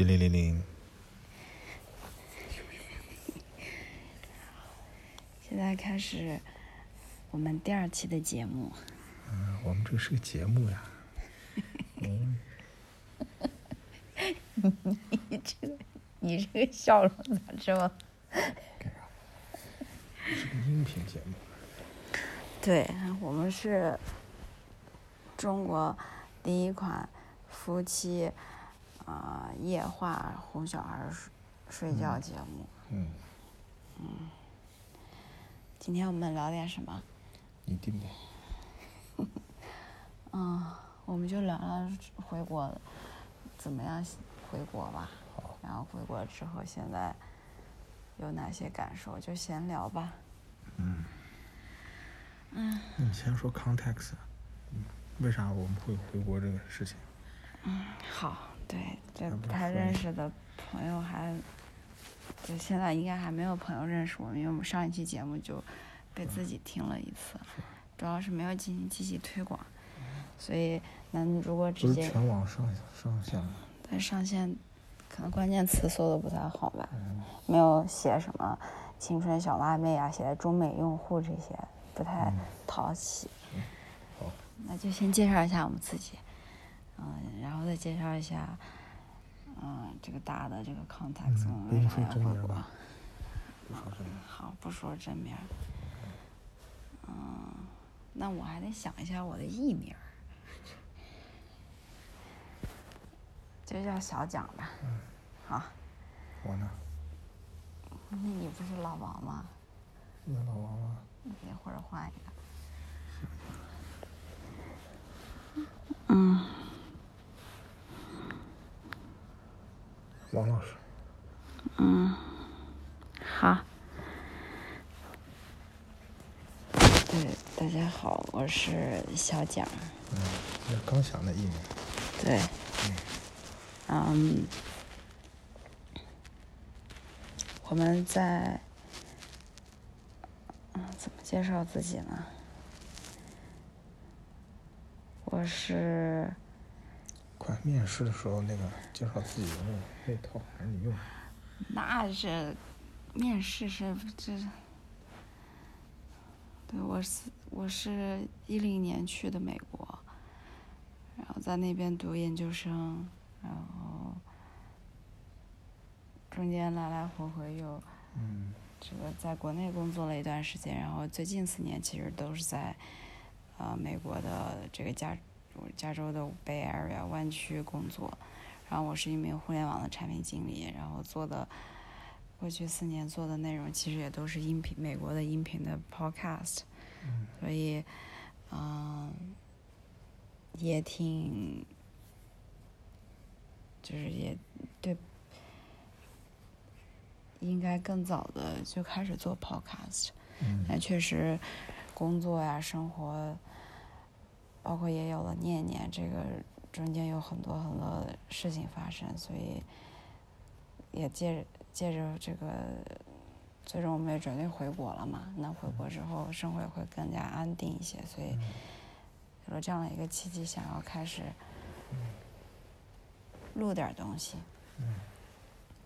[0.00, 0.62] 叮铃铃铃，
[5.46, 6.40] 现在开始
[7.30, 8.72] 我们第二期的节目。
[9.30, 10.82] 嗯，我们这是个节目呀。
[12.00, 12.40] 嗯，
[15.28, 15.78] 你这个，
[16.20, 17.92] 你这个笑容咋这么？
[18.32, 18.40] 这
[20.34, 21.34] 是个音频节目。
[22.62, 22.88] 对
[23.20, 23.98] 我们是
[25.36, 25.94] 中国
[26.42, 27.06] 第一款
[27.50, 28.32] 夫妻
[29.10, 32.66] 啊、呃夜话哄小孩睡睡觉节目。
[32.90, 33.08] 嗯，
[35.78, 37.02] 今天我们聊点什么？
[37.66, 38.06] 一定的。
[40.32, 40.64] 嗯，
[41.04, 42.72] 我们就聊聊回国
[43.58, 44.04] 怎么样
[44.50, 45.10] 回国吧。
[45.34, 47.14] 好，然后回国之后，现在
[48.18, 49.18] 有哪些感受？
[49.18, 50.12] 就闲聊吧。
[50.76, 51.04] 嗯。
[52.52, 52.80] 嗯。
[52.96, 54.12] 你先说 context，
[54.72, 54.84] 嗯
[55.18, 56.96] 为啥我们会回国这个事情？
[57.64, 58.36] 嗯好，
[58.70, 58.78] 对，
[59.12, 61.34] 这要不不太认识的朋友还，
[62.44, 65.60] 就现在应该还没有朋友认识我们，因为我们上一期节目就
[66.14, 67.36] 被自己听了一次，
[67.98, 69.58] 主要是没有进行积极推广，
[70.38, 73.50] 所以那你如果直接全网上上线吗？
[73.90, 74.54] 但上线，
[75.08, 78.56] 可能关键词搜的不太好吧，嗯没有写什么
[79.00, 81.58] 青春小辣妹啊，写中美用户这些
[81.92, 83.28] 不太嗯讨喜。
[84.20, 84.26] 好，
[84.68, 86.12] 那就先介绍一下我们自己，
[87.00, 88.56] 嗯，然后再介绍一下，
[89.62, 92.54] 嗯，这个大的这个 context，嗯我们为啥要回国
[93.72, 94.04] 说这。
[94.26, 95.40] 好，不说真名儿。
[97.08, 97.14] 嗯，
[98.12, 99.98] 那我还得想一下我的艺名儿，
[103.64, 104.70] 就叫小蒋吧。
[104.82, 105.00] 嗯
[105.46, 105.62] 好，
[106.44, 106.68] 我呢？
[108.10, 109.44] 那你不是老王吗？
[110.24, 110.98] 那老王吗？
[111.24, 111.32] 你
[111.64, 112.30] 或者换一个。
[120.32, 120.68] 王老师。
[121.78, 122.14] 嗯
[123.24, 123.58] 好。
[126.72, 129.66] 对，大家好，我是小蒋。
[130.12, 130.18] 嗯，
[130.68, 131.52] 这是刚想的艺名。
[132.22, 132.40] 对，
[133.88, 134.46] 嗯，
[137.68, 138.60] 我们在，
[140.74, 142.24] 嗯，怎么介绍自己呢？
[145.24, 146.32] 我是，
[147.40, 150.94] 快面试的时候那个介绍自己的那那套还是你用？
[151.68, 152.54] 那是，
[153.14, 154.36] 面试是这，
[156.68, 159.98] 对，我是我是一零年去的美国，
[161.16, 163.08] 然后在那边读研究生，
[163.42, 164.14] 然后
[166.30, 167.82] 中间来来回回又
[168.16, 172.76] 嗯这个在国内工作了一段时间，然后最近四年其实都是在
[173.56, 175.16] 呃美国的这个加
[175.76, 178.16] 加州的 Bay Area 湾区工作，
[178.68, 181.48] 然后我是一名互联网的产品经理，然后做的
[182.38, 186.60] 过去四年做的内容其实也都是音频美国的音频的 Podcast，
[187.04, 187.26] 嗯。
[187.40, 187.84] 所以
[188.52, 189.12] 嗯、
[190.58, 191.64] 也挺
[193.82, 194.36] 就是也
[194.80, 194.96] 对
[197.38, 200.08] 应该更早的就开始做 podcast，
[200.40, 200.64] 嗯。
[200.68, 201.38] 但确实
[201.94, 203.38] 工作呀、生活，
[204.62, 206.24] 包括也有了念念，这个
[206.72, 209.62] 中间有很多很多事情发生，所以
[210.92, 212.46] 也借着借着这个，
[213.64, 215.32] 最终我们也准备回国了嘛。
[215.36, 218.36] 那回国之后，生活也会更加安定一些，所以
[219.48, 221.22] 有了这样的一个契机，想要开始
[223.54, 224.36] 录点东西。
[224.78, 224.94] 嗯，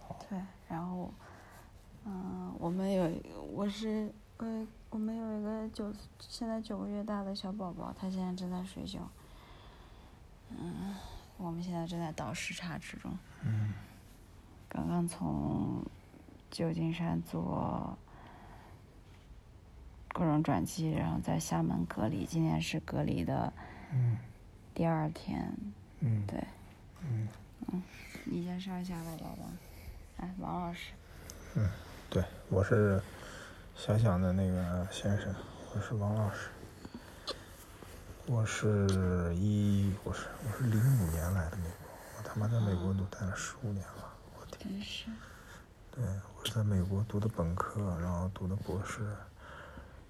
[0.06, 1.10] 好，对，然后，
[2.04, 3.10] 嗯、我们有，
[3.52, 9.00] 我是，呃，我们有一个九，现在九个月大的小宝宝，他现在正在睡觉。
[10.50, 10.94] 嗯，
[11.36, 13.10] 我们现在正在倒时差之中。
[13.42, 13.74] 嗯
[14.68, 15.84] 刚刚从
[16.48, 17.98] 旧金山坐
[20.12, 23.52] 各种转机，然后在厦门隔离，今天是隔离的
[23.92, 24.16] 嗯
[24.74, 25.52] 第二天。
[25.98, 26.38] 嗯对，
[27.00, 27.26] 嗯
[27.72, 27.82] 嗯
[28.26, 29.50] 你先上一下吧，宝宝。
[30.18, 30.92] 哎，王老师。
[31.56, 31.68] 嗯，
[32.08, 33.02] 对，我是
[33.76, 35.34] 想想的那个先生，
[35.74, 36.48] 我是王老师。
[38.26, 44.80] 我是一，我是我是零五年来的美国，我他妈在美国都待了十五年了，我天！
[45.90, 46.02] 对，
[46.38, 49.04] 我是在美国读的本科，然后读的博士，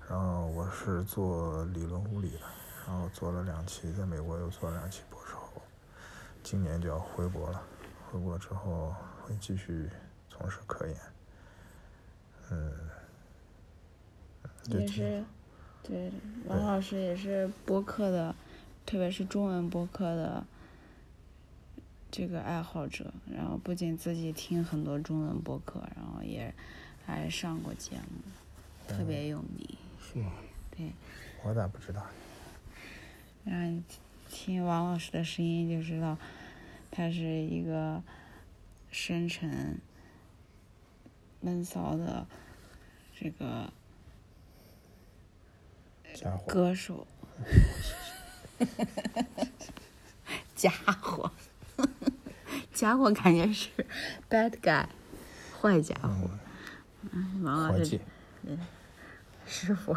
[0.09, 2.43] 然后我是做理论物理的，
[2.87, 5.63] 然后做了两期，在美国又做了两期博士后，
[6.45, 7.61] 今年就要回国了，
[8.13, 9.91] 回国之后会继续
[10.29, 10.97] 从事科研，
[12.51, 12.73] 嗯，
[14.71, 15.25] 也是，
[15.83, 16.11] 对，
[16.47, 18.35] 王老师也是播客的，
[18.87, 20.47] 特别是中文播客的
[22.11, 26.55] 这个爱好者，然后不仅自己听很多中文播客，然后也
[27.05, 28.23] 还上过节目，
[28.89, 29.69] 特别有名。
[30.01, 30.33] 是吗？
[30.71, 30.93] 对，
[31.45, 32.03] 我咋不知道？
[33.45, 33.83] 然后
[34.31, 36.17] 听王老师的声音就知道，
[36.91, 38.03] 他是一个
[38.91, 39.79] 深沉、
[41.41, 42.27] 闷骚的
[43.15, 43.71] 这个
[46.15, 47.07] 家伙，歌手。
[50.55, 51.31] 家伙，
[52.73, 53.69] 家伙感觉是
[54.31, 54.87] bad guy，
[55.61, 56.31] 坏家伙。
[57.13, 58.01] 嗯，王老师伙计，
[59.47, 59.95] 师傅，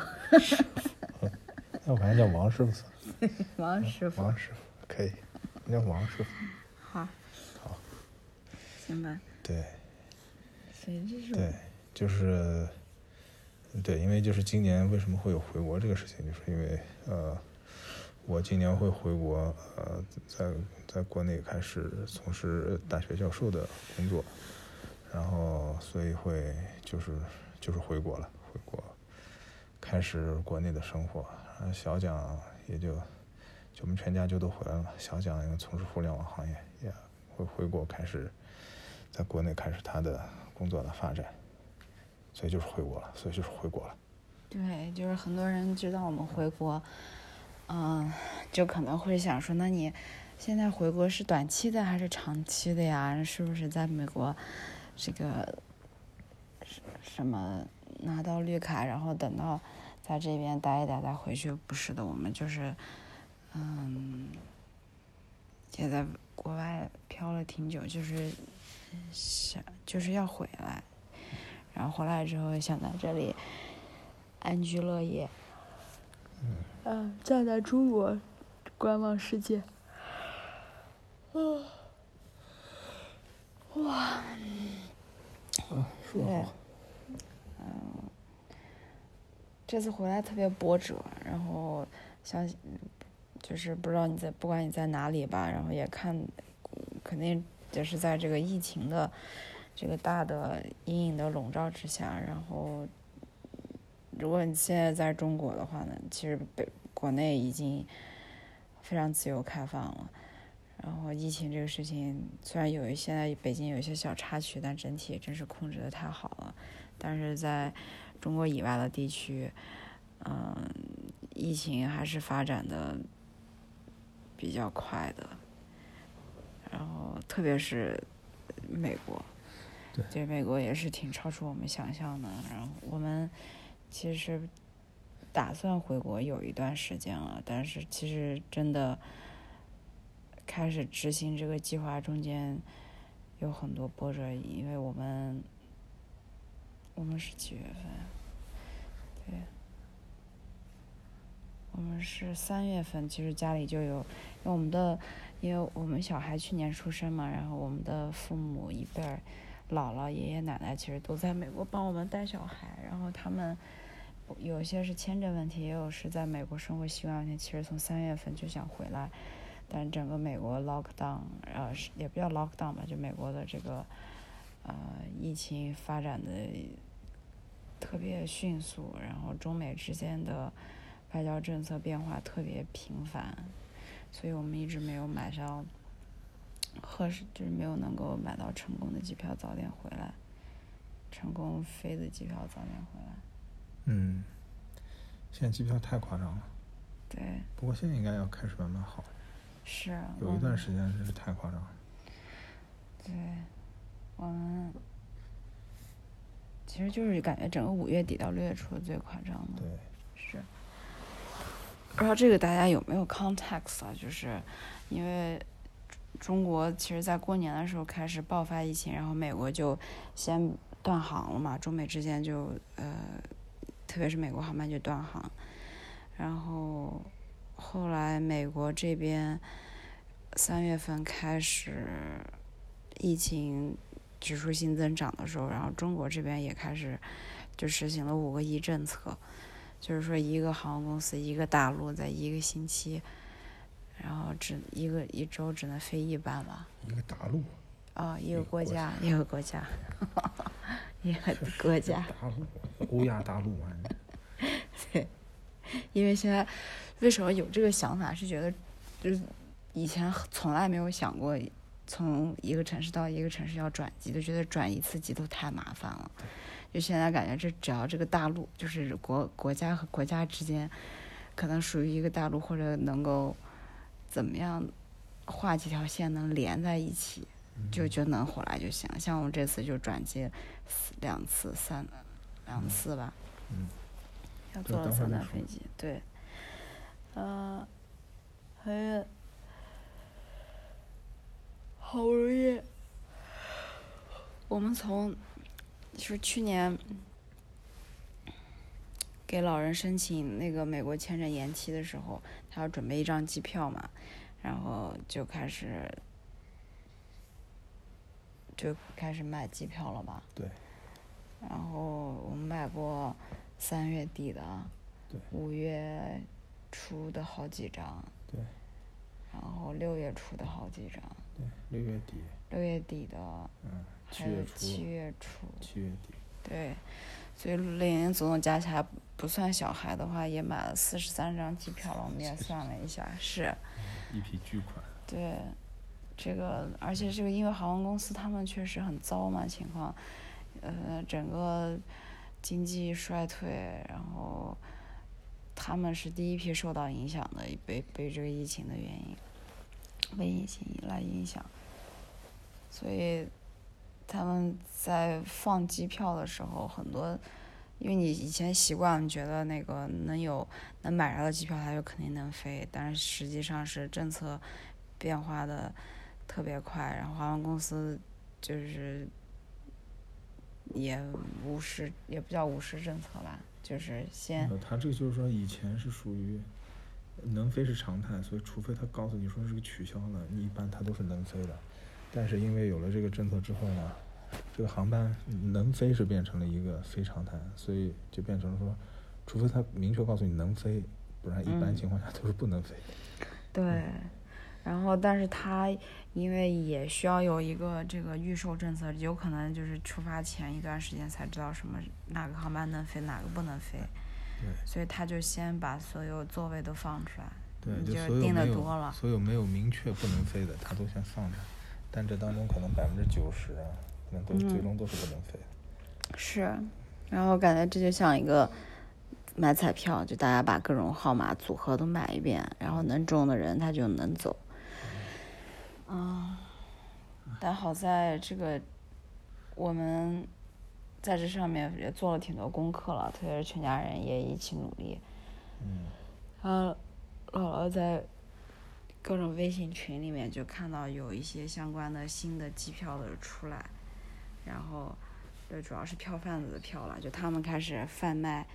[1.86, 3.30] 那我管叫王师傅算了。
[3.58, 4.56] 王师傅，王师傅
[4.88, 5.12] 可以，
[5.66, 6.30] 你叫王师傅。
[6.81, 7.08] 好，
[7.64, 7.78] 好，
[8.86, 9.18] 行吧。
[9.44, 9.64] 对
[10.74, 11.54] 所以这是对，
[11.94, 12.68] 就是
[13.83, 17.38] 对，因为就是今年为什么会有回国这个事情，就是因为呃，
[18.25, 20.51] 我今年会回国，呃，在
[20.88, 24.25] 在国内开始从事大学教授的工作，
[25.13, 26.53] 然后所以会
[26.83, 27.12] 就是
[27.62, 28.83] 就是回国了，回国
[29.80, 31.25] 开始国内的生活。
[31.59, 32.94] 然后小蒋也就
[33.73, 34.85] 就我们全家就都回来了。
[34.97, 36.94] 小蒋因为从事互联网行业，也
[37.30, 38.30] 会回国开始
[39.12, 40.19] 在国内开始他的
[40.53, 41.25] 工作的发展，
[42.38, 43.95] 所以就是回国了，所以就是回国了。
[44.48, 46.80] 对，就是很多人知道我们回国，
[47.68, 48.13] 嗯，
[48.51, 49.92] 就可能会想说，那你
[50.38, 53.24] 现在回国是短期的还是长期的呀？
[53.24, 54.36] 是不是在美国
[54.95, 55.57] 这个
[56.63, 57.66] 什什么
[58.01, 59.60] 拿到绿卡，然后等到
[60.04, 61.51] 在这边待一待再回去？
[61.66, 62.75] 不是的，我们就是
[63.56, 64.28] 嗯，
[65.78, 66.06] 也在
[66.36, 68.31] 国外漂了挺久，就是
[69.12, 70.83] 想就是要回来，
[71.77, 73.35] 然后回来之后想在这里。
[74.39, 75.27] 安居乐业。
[76.85, 78.18] 嗯，再在中国
[78.77, 79.62] 观望世界。
[81.33, 81.65] 嗯，
[83.74, 84.21] 哇，
[86.06, 86.44] 说对
[87.57, 87.65] 好，
[89.65, 91.85] 这次回来特别波折，然后
[92.23, 92.57] 相信
[93.41, 96.18] 就是不知道你在不管你在哪里吧，然后也看，
[97.03, 99.12] 肯定也是在这个疫情的
[99.77, 102.88] 这个大的阴影的笼罩之下，然后
[104.18, 107.85] 如果你现在在中国的话呢，其实北国内已经
[108.81, 110.09] 非常自由开放了。
[110.83, 116.56] 然后疫情这个事情，虽然有一现在北京有一些小插曲，但整体真是控制的太好了。
[116.97, 117.71] 但是在
[118.19, 119.51] 中国以外的地区，
[120.25, 120.56] 嗯，
[121.35, 122.97] 疫情还是发展的
[124.35, 125.30] 比较快的。
[126.71, 128.03] 然后特别是
[128.68, 129.23] 美国，
[130.11, 132.29] 对，美国也是挺超出我们想象的。
[132.49, 133.29] 然后我们
[133.89, 134.41] 其实
[135.31, 138.97] 打算回国有一段时间了，但是其实真的
[140.45, 142.59] 开始执行这个计划中间
[143.39, 145.44] 有很多波折，因为我们
[146.95, 147.83] 我们是几月份？
[149.25, 149.39] 对，
[151.73, 154.97] 我们是三月份，其实家里就有，因为我们的，
[155.41, 159.19] 因为我们小孩去年出生嘛，然后我们的父母一辈儿，
[159.69, 163.58] 姥姥、爷爷奶奶其实都在美国帮我们带小孩，然后他们
[164.40, 169.10] 有些是签证问题，也有是在美国生活习惯问题，其实从三月份就想回来，
[169.68, 171.19] 但整个美国 lockdown，
[171.54, 173.86] 呃，也不叫 lockdown 吧，就美国的这个
[174.64, 174.74] 呃
[175.19, 176.31] 疫情发展的
[177.80, 180.52] 特别迅速，然后中美之间的
[181.14, 183.38] 外交政策变化特别频繁，
[184.12, 185.66] 所以我们一直没有买上
[186.81, 190.14] 合适，就是没有能够买到成功的机票，早点回来，
[191.12, 193.16] 成功飞的机票早点回来。
[193.86, 194.24] 嗯，
[195.31, 196.44] 现在机票太夸张了，
[197.10, 199.04] 对，不过现在应该要开始慢慢好，
[199.64, 201.68] 是有一段时间真是太夸张了。
[203.06, 203.14] 对，
[204.18, 204.74] 我们
[206.66, 209.62] 其实就是感觉整个五月底到六月初最夸张的。
[209.62, 209.80] 对，
[210.16, 210.44] 是。
[211.96, 213.92] 不知道这个大家有没有 context 啊？
[214.00, 214.40] 就是
[214.90, 215.42] 因为
[216.19, 219.78] 中国其实在过年的时候开始爆发疫情，然后美国就
[220.16, 222.95] 先断航了嘛，中美之间就呃，
[223.88, 225.31] 特别是美国航班就断航，
[226.18, 227.02] 然后
[227.56, 229.40] 后来美国这边
[230.36, 231.88] 三月份开始
[233.00, 233.78] 疫情
[234.19, 237.00] 指数新增长的时候，然后中国这边也开始
[237.56, 239.18] 就实行了五个一政策。
[239.80, 243.00] 就是说，一个航空公司一个大陆在一个星期，
[244.01, 246.68] 然后只一个一周只能飞一班吧。
[246.87, 247.44] 一个大陆，
[247.94, 249.63] 啊、一个个国国家，一个国家，
[251.01, 252.06] 一个国家。
[252.21, 253.68] 大陆，欧亚大陆啊，
[254.92, 255.07] 对，
[255.94, 256.47] 因为现在
[256.99, 258.54] 为什么有这个想法，是觉得
[259.01, 259.21] 就是
[259.73, 261.37] 以前从来没有想过
[261.85, 266.11] 从一个城市到一个城市要转机，都觉得转一次机都太麻烦了。
[266.73, 270.69] 就现在感觉这只要这个大陆，就是国国家和国家之间，
[271.33, 273.35] 可能属于一个大陆，或者能够
[274.09, 274.68] 怎么样
[275.26, 277.28] 画几条线能连在一起，
[277.71, 278.90] 就就能回来就行。
[278.99, 280.30] 像我们这次就转机
[281.02, 281.85] 两次、三
[282.45, 283.14] 两次吧，
[283.52, 283.68] 嗯，
[284.56, 286.02] 要坐了三趟飞机，对，
[287.14, 287.68] 呃，
[288.64, 289.06] 还有
[291.80, 292.61] 好不容易，
[294.47, 295.16] 我们从
[295.95, 296.78] 就是去年
[299.28, 303.90] 给老人申请那个美国签证延期的时候，他要准备一张机票嘛，
[304.42, 305.86] 然后就开始
[308.56, 310.24] 就开始买机票了吧。
[310.34, 310.48] 对。
[311.42, 313.14] 然后我们买过
[313.60, 314.42] 三月底的，
[315.10, 315.19] 对。
[315.31, 316.22] 五月
[316.72, 318.40] 初的好几张，对。
[319.34, 321.04] 然后六月初的好几张，
[321.36, 322.14] 对，六月底，
[322.50, 323.18] 六月底的，
[323.64, 326.74] 嗯，七还有月初，七月初，七月底，对，
[327.36, 328.84] 所以零零总总加起来
[329.18, 332.04] 不算小孩的话，也买了四十三张机票了。
[332.06, 333.54] 我们也算了一下，是，
[334.14, 334.76] 一批巨款。
[335.07, 335.40] 对，
[336.16, 339.94] 这个而且这个因为航空公司他们确实很糟嘛情况，
[340.62, 341.78] 呃，整个
[342.42, 344.56] 经济衰退，然后
[345.56, 349.16] 他们是第一批受到影响的，被被这个疫情的原因，
[350.18, 351.44] 被疫情来影响，
[352.69, 353.28] 所以
[354.06, 357.18] 他们在放机票的时候，很多，
[357.80, 360.48] 因为你以前习惯，觉得那个能有
[360.81, 364.40] 能买着的机票，它就肯定能飞，但是实际上是政策
[364.98, 365.74] 变化的
[366.28, 368.00] 特别快，然后航空公司
[368.42, 369.07] 就是
[370.74, 371.02] 也
[371.46, 376.40] 无视，也不叫无视政策吧，就是先，他这个就是说，以前是属于
[377.24, 381.57] 能飞是常态，所以除非他告诉你说这个取消了，你一般它都是能飞的。
[382.14, 383.92] 但是因为有了这个政策之后呢，
[384.56, 388.76] 这个航班能飞是变成了一个非常态，所以就变成了说，
[389.26, 390.84] 除非他明确告诉你能飞，
[391.22, 392.76] 不然一般嗯情况下都是不能飞。
[393.54, 393.84] 对，
[394.64, 395.69] 然后但是他
[396.14, 403.80] 因为也需要有一个这个预售政策，有可能就是出发前一段时间才知道什么哪个航班能飞，哪个不能飞，
[404.42, 407.28] 对所以他就先把所有座位都放出来，
[407.62, 408.92] 对，你就就定的多了。
[408.92, 411.38] 所有没有明确不能飞的，他都先放着，
[411.90, 413.66] 但这当中可能百分之九十啊，
[414.09, 416.18] 可能都是最嗯终都是不能飞的。
[416.18, 416.57] 是，
[417.09, 418.49] 然后感觉这就像一个
[419.35, 424.35] 买彩票，就大家把各种号码组合都买一遍，然后能中的人他就能走。
[425.90, 426.35] 嗯，
[427.40, 428.59] 但好在这个
[429.56, 430.28] 我们
[431.02, 434.99] 在这上面也做了挺多功课了，特别是全家人也一起努力。
[435.61, 435.85] 嗯，
[436.42, 436.76] 然后
[437.31, 438.04] 姥姥在
[439.02, 443.66] 各种微信群里面就看到有一些相关的新的机票的出来，
[444.47, 444.95] 然后
[445.49, 448.47] 对，主要是票贩子的票了，就他们开始贩卖。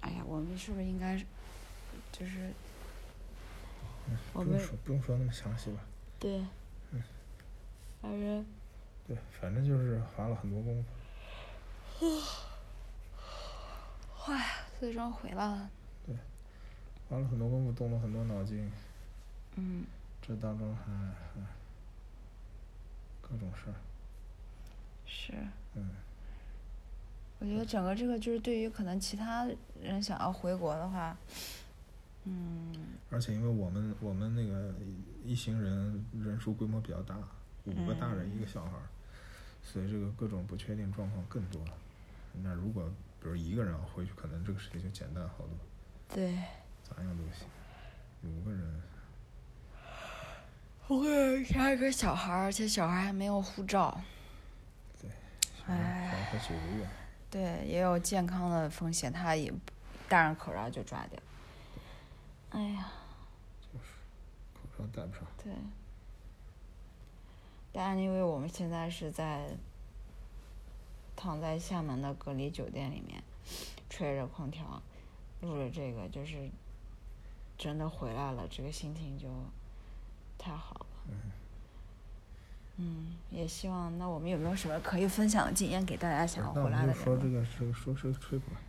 [0.00, 1.16] 哎呀，我们是不是应该，
[2.12, 2.52] 就是
[4.32, 5.80] 我们不用说不用说那么详细吧。
[6.18, 6.44] 对，
[6.90, 7.02] 嗯
[8.00, 8.46] 反正
[9.06, 10.84] 对，反正就是花了很多功
[11.98, 12.06] 夫，
[14.26, 14.40] 哇
[14.80, 15.70] 最终回来了。
[17.08, 18.72] 花了很多功夫，动了很多脑筋，
[19.56, 19.84] 嗯，
[20.20, 21.40] 这当中还还
[23.32, 23.74] 各种事儿。
[25.06, 25.32] 是。
[25.74, 25.88] 嗯，
[27.38, 29.48] 我觉得整个这个就是对于可能其他
[29.82, 31.16] 人想要回国的话，
[32.24, 32.72] 嗯，
[33.10, 34.74] 而且因为我们我们那个
[35.24, 37.16] 一行人人数规模比较大，
[37.64, 38.84] 五个大人一个小孩儿，
[39.62, 41.60] 所以这个各种不确定状况更多。
[42.42, 42.84] 那如果
[43.20, 46.36] 比如一个人要回去，可能这个事情就简单好多，对。
[46.84, 47.46] 咋样都行。
[48.24, 48.82] 五个人，
[50.88, 53.98] 我会加一个小孩儿，而且小孩儿还没有护照，
[55.00, 55.10] 对，
[55.40, 56.88] 小孩小孩九个月，
[57.30, 59.50] 对，也有健康的风险，他也
[60.08, 61.18] 戴上口罩就抓掉。
[62.50, 62.92] 哎呀，
[63.60, 63.84] 就是
[64.76, 65.24] 口罩戴不上。
[65.42, 65.52] 对。
[67.72, 69.48] 但因为我们现在是在
[71.16, 73.22] 躺在厦门的隔离酒店里面，
[73.88, 74.82] 吹着空调，
[75.40, 76.50] 录着这个，就是
[77.56, 79.28] 真的回来了，这个心情就
[80.42, 80.86] 太好了。
[82.78, 87.18] 嗯，也希望那我们有没有什么可以分享的经验给大家想要回来的人呢？
[87.22, 88.60] 这个是个说这个 trip 吧，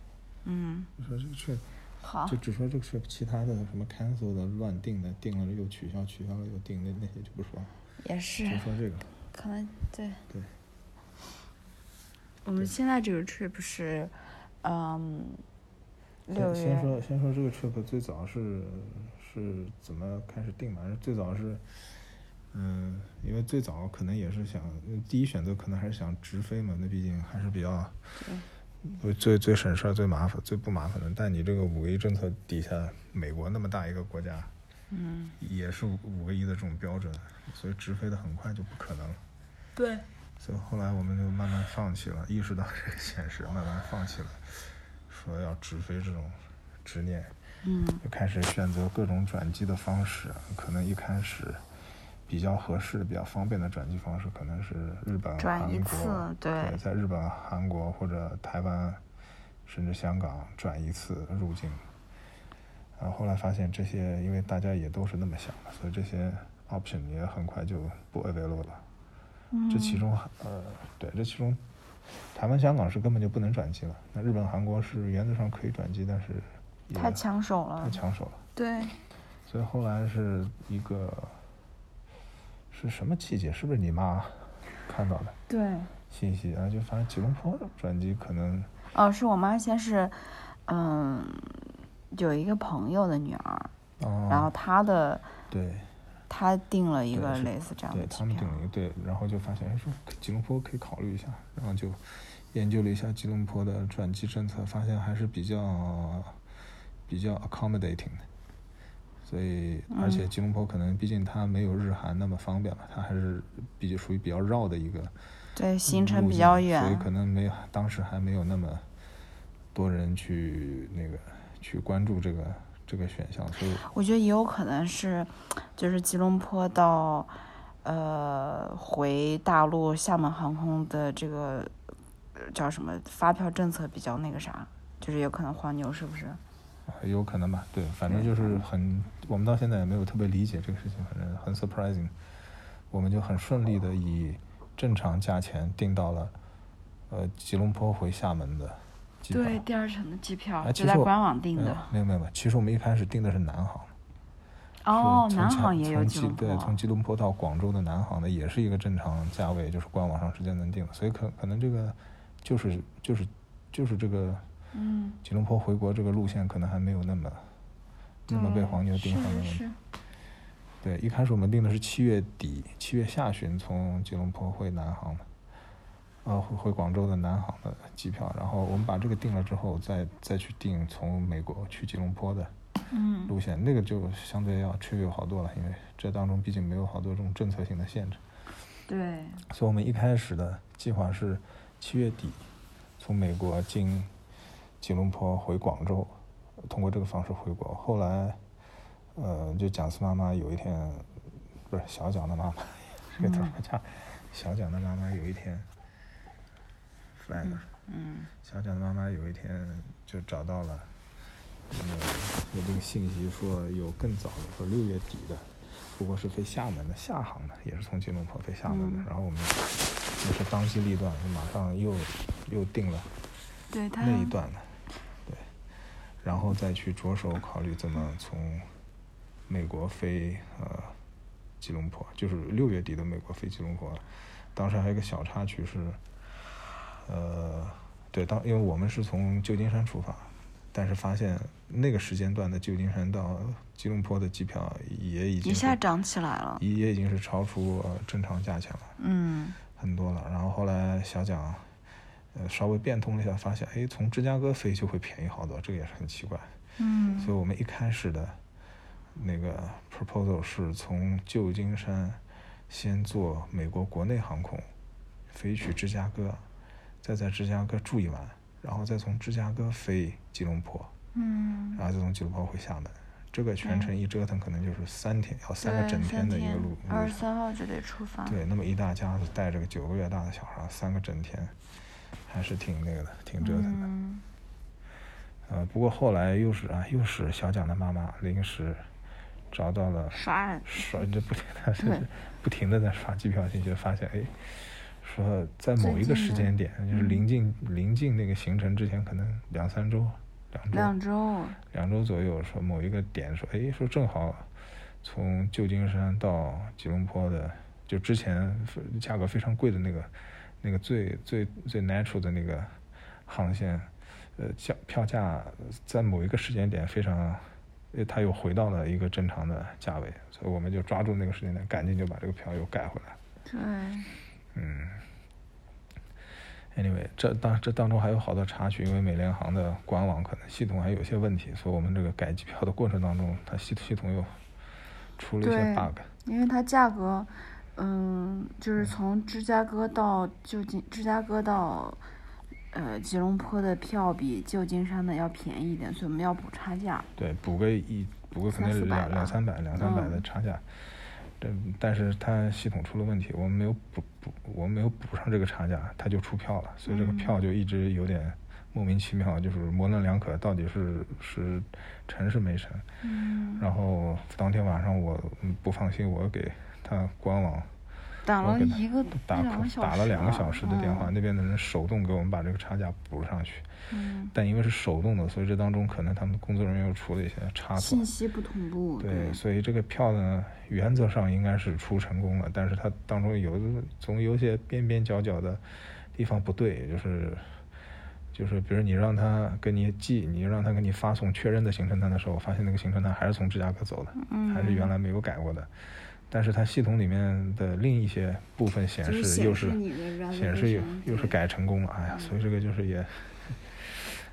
[0.44, 1.58] 嗯，就说这个 trip，
[2.00, 7.66] 好就，只说这个 trip，其他的什么 cancel 的、乱定的、定了又取消、取消了又定，那那些就不说了，
[8.04, 8.96] 也是就说这个。
[9.32, 10.10] 可能对。
[10.32, 10.42] 对。
[12.44, 14.06] 我们现在这个 trip 是，
[14.62, 15.24] 嗯，
[16.26, 18.62] 先先说先说这个 trip 最早是
[19.20, 20.80] 是怎么开始定嘛？
[21.00, 21.56] 最早是，
[22.52, 24.62] 嗯，因为最早可能也是想
[25.08, 27.92] 第一选择可能还是想直飞嘛，那毕竟还是比较
[29.00, 31.12] 最最最省事儿、最麻烦、最不麻烦的。
[31.14, 34.42] 但你这个五个亿政策底下，美国那么大一个国家，
[34.90, 37.12] 嗯，也是五五个亿的这种标准，
[37.52, 39.14] 所以直飞的很快就不可能了。
[39.74, 39.98] 对，
[40.38, 44.28] 所以后来我们就慢慢放弃了，意识到这个现实，慢慢放弃了，
[45.24, 46.30] 说要直飞这种
[46.84, 47.24] 执念，
[47.64, 50.28] 嗯就开始选择各种转机的方式。
[50.56, 51.54] 可能一开始
[52.28, 54.74] 比较合适、比较方便的转机方式，可能是
[55.06, 58.94] 日本、转一韩次国，对在日本、韩国或者台湾，
[59.66, 61.70] 甚至香港转一次入境。
[63.00, 66.32] 然后后来发现这些，因为大家也都是那么想的，所以这些
[66.70, 67.78] option 也很快就
[68.12, 68.80] 不 available 了。
[69.70, 70.62] 这其中，呃，
[70.98, 71.56] 对，这其中，
[72.34, 73.94] 台湾、香港是根本就不能转机了。
[74.12, 76.26] 那日本、韩国是原则上可以转机，但是
[76.92, 78.32] 太抢手了太，抢手了。
[78.54, 78.80] 对，
[79.46, 81.12] 所以后来是一个
[82.70, 83.50] 是什么契机？
[83.52, 84.22] 是不是你妈
[84.88, 85.76] 看到的对，
[86.10, 86.54] 信息？
[86.54, 88.62] 啊就反正吉隆坡转机可能
[88.94, 90.08] 哦，是我妈先是，
[90.66, 91.24] 嗯，
[92.18, 93.70] 有一个朋友的女儿，
[94.02, 95.20] 哦，然后她的
[95.50, 95.74] 对
[96.36, 101.88] 她订了一个类似这样的机对他们定了一个对，然后就发现哎说吉隆坡可以考虑一下，然后就
[102.54, 106.20] 研究了一下吉隆坡的转机政策，发现还是比较
[107.08, 108.24] 比较 accommodating 的。
[109.24, 110.28] 所以，而且嗯。
[110.28, 113.40] 吉隆坡可能毕竟它没有日韩那么方便嘛，它还是
[113.78, 115.00] 比较属于比较绕的一个
[115.54, 118.68] 对，行程比较远所以，可能没有当时还没有那么
[119.72, 121.16] 多人去那个
[121.60, 122.42] 去关注这个
[122.94, 125.26] 这个选项，所以我觉得也有可能是，
[125.74, 127.26] 就是吉隆坡到，
[127.82, 131.66] 呃，回大陆厦门航空的这个
[132.34, 134.64] 呃叫什么发票政策比较那个啥，
[135.00, 136.26] 就是有可能黄牛是不是？
[136.26, 142.06] 啊有可能吧，对，反正就是很，我们到现在也没有特别理解这个事情，反正很 surprising，
[142.92, 144.36] 我们就很顺利的以
[144.76, 146.28] 正常价钱订到了，
[147.10, 148.72] 呃，吉隆坡回厦门的
[149.24, 149.42] 机票。
[149.42, 151.74] 对，第二程的机票就在官网订的。
[151.90, 153.80] 没有没有没有，其实我们一开始订的是南航，
[154.84, 156.76] 哦，南航也有从吉隆对，从。
[156.76, 161.90] 吉隆坡到广州的南航的也是一个正常价位，就是官网上直接能订的，所以可可能这个
[162.42, 163.26] 就是就是
[163.72, 164.36] 就是这个
[164.74, 167.32] 嗯，吉隆坡回国这个路线可能还没有那么
[168.28, 169.70] 那么被黄牛盯上的是是是。
[170.82, 175.24] 对，一开始我们定的是七月底、七月下旬从吉隆坡回南航的，
[176.24, 178.34] 呃，回回广州的南航的机票。
[178.36, 182.46] 然后我们把这个定了之后，再再去订从美国去吉隆坡的
[182.90, 188.16] 嗯路线，那个就相对要 trivial 好多了，因为这当中毕竟没有好多这种政策性的限制。
[188.86, 191.38] 对，所以我们一开始的计划是
[191.80, 192.30] 七月底
[192.98, 194.02] 从美国经
[194.80, 196.06] 吉隆坡回广州，
[196.68, 197.74] 通过这个方式回国。
[197.74, 198.34] 后来，
[199.14, 200.74] 呃，就蒋思妈妈有一天，
[201.70, 202.54] 不是小蒋的妈妈，
[203.16, 203.80] 这个头儿叫
[204.32, 205.58] 小蒋的妈妈有一天
[207.26, 207.46] ，flag，
[207.86, 210.84] 嗯小蒋的妈妈有一天就找到了，
[211.70, 211.78] 呃，
[212.54, 215.36] 有这个信息说有更早的，说六月底的，
[215.98, 219.00] 不过是飞厦门的厦航的，也是从吉隆坡飞厦门的。
[219.00, 221.94] 嗯然后我们也是当机立断，就马上又
[222.50, 223.02] 又定了
[223.70, 224.60] 对那一段的，
[225.26, 225.36] 对，
[226.22, 228.60] 然后再去着手考虑怎么从
[229.46, 230.82] 美国飞呃
[231.60, 233.92] 吉隆坡，就是六月底的美国飞吉隆坡。
[234.54, 235.78] 当时还有一个小插曲是，
[237.08, 237.70] 呃，
[238.10, 240.14] 对，当因为我们是从旧金山出发，
[240.72, 241.38] 但是发现
[241.68, 243.38] 那个时间段的旧金山到
[243.74, 246.58] 吉隆坡的机票也已经一下涨起来了。
[246.60, 248.80] 也也已经是超出呃正常价钱了。
[248.98, 250.26] 嗯很多了。
[250.30, 251.54] 然后后来小蒋，
[252.34, 256.38] 呃，稍微变通了一下，发现哎，从芝加哥飞就会便宜好多，这个也是很奇怪。
[256.78, 258.28] 嗯所以我们一开始的
[259.22, 262.12] 那个 proposal 是从旧金山
[262.68, 264.58] 先坐美国国内航空
[265.28, 266.34] 飞去芝加哥，
[267.04, 268.26] 再在芝加哥住一晚，
[268.62, 272.84] 然后再从芝加哥飞吉隆坡，嗯，然后再从吉隆坡回厦门。
[273.30, 277.12] 这个全程一折腾可能就是三天，要三个整天的一个路二十。
[277.12, 278.24] 三号就得出发。
[278.24, 281.46] 对，那么一大家子带着个九个月大的小孩，三个整天，
[282.32, 283.86] 还是挺那个的，挺折腾的。
[283.86, 284.20] 嗯
[285.50, 288.74] 呃，不过后来又是啊，又是小蒋的妈妈临时
[289.52, 292.00] 找到了刷刷，这不停的对
[292.42, 294.22] 不停的在刷机票信息，发现哎，
[295.04, 300.06] 说在某一个时间点，就是嗯临近临近那个行程之前，可能两三周，
[300.52, 301.44] 两周两周。
[301.72, 304.34] 两周左右，说某一个点说，哎，说正好
[305.02, 307.50] 从旧金山到吉隆坡的，
[307.86, 308.54] 就之前
[309.00, 310.04] 价格非常贵的那个
[310.62, 312.64] 那个最最最 natural 的那个
[313.26, 313.78] 航线，
[314.38, 315.44] 呃，价票价
[315.84, 317.36] 在某一个时间点非常，
[317.92, 323.14] 呃，它又回到了一个正常的价位，所以我们就抓住那个时间点，赶紧就把这个票又改回来。
[323.44, 323.60] 对，
[324.54, 324.88] 嗯
[326.76, 334.24] ，anyway，这当这当中还有好多插曲，因为美联航的官网可能系统还有些问题，所以我们这个改机票的过程当中，它系系统又
[335.18, 335.98] 出了一些 bug。
[336.26, 337.26] 因为它价格，
[337.76, 341.92] 嗯，就是从芝加哥到旧金，芝加哥到
[342.70, 347.04] 呃吉隆坡的票比旧金山的要便宜一点，所以我们要补差价。
[347.14, 350.60] 对，补个一补个可能两两三百两三百的嗯差价，这
[351.78, 358.32] 但是它系统出了问题，我们没有补补我们没有补上这个差价，它就出票了，所以这个嗯票就一直有点
[358.72, 361.62] 莫名其妙，就是模棱两可，到底是是
[362.08, 362.70] 成是没成。
[363.02, 366.50] 嗯，然后当天晚上我嗯不放心，我给
[366.82, 367.62] 他官网
[368.24, 373.54] 打了一个打两个小时，打了两个小时的电话，嗯那边的人手动给我们把这个差价补上去。
[373.92, 378.04] 嗯，但因为是手动的，所以这当中可能他们工作人员又出了一些差错信。
[378.04, 383.64] 息不同步，对，所以这个票呢，原则上应该是出成功了，但是它当中有的
[384.00, 385.54] 总有些边边角角的
[386.16, 387.36] 地方不对，就是
[388.32, 395.64] 就是比如你让他跟你寄，你让他给你发送确认的行程单的时候，发现那个行程单还是从芝加哥走的，嗯还是原来没有改过的。
[396.34, 399.70] 但是它系统里面的另一些部分显示又是
[400.32, 402.98] 显示又又是改成功了，哎呀，嗯所以这个就是也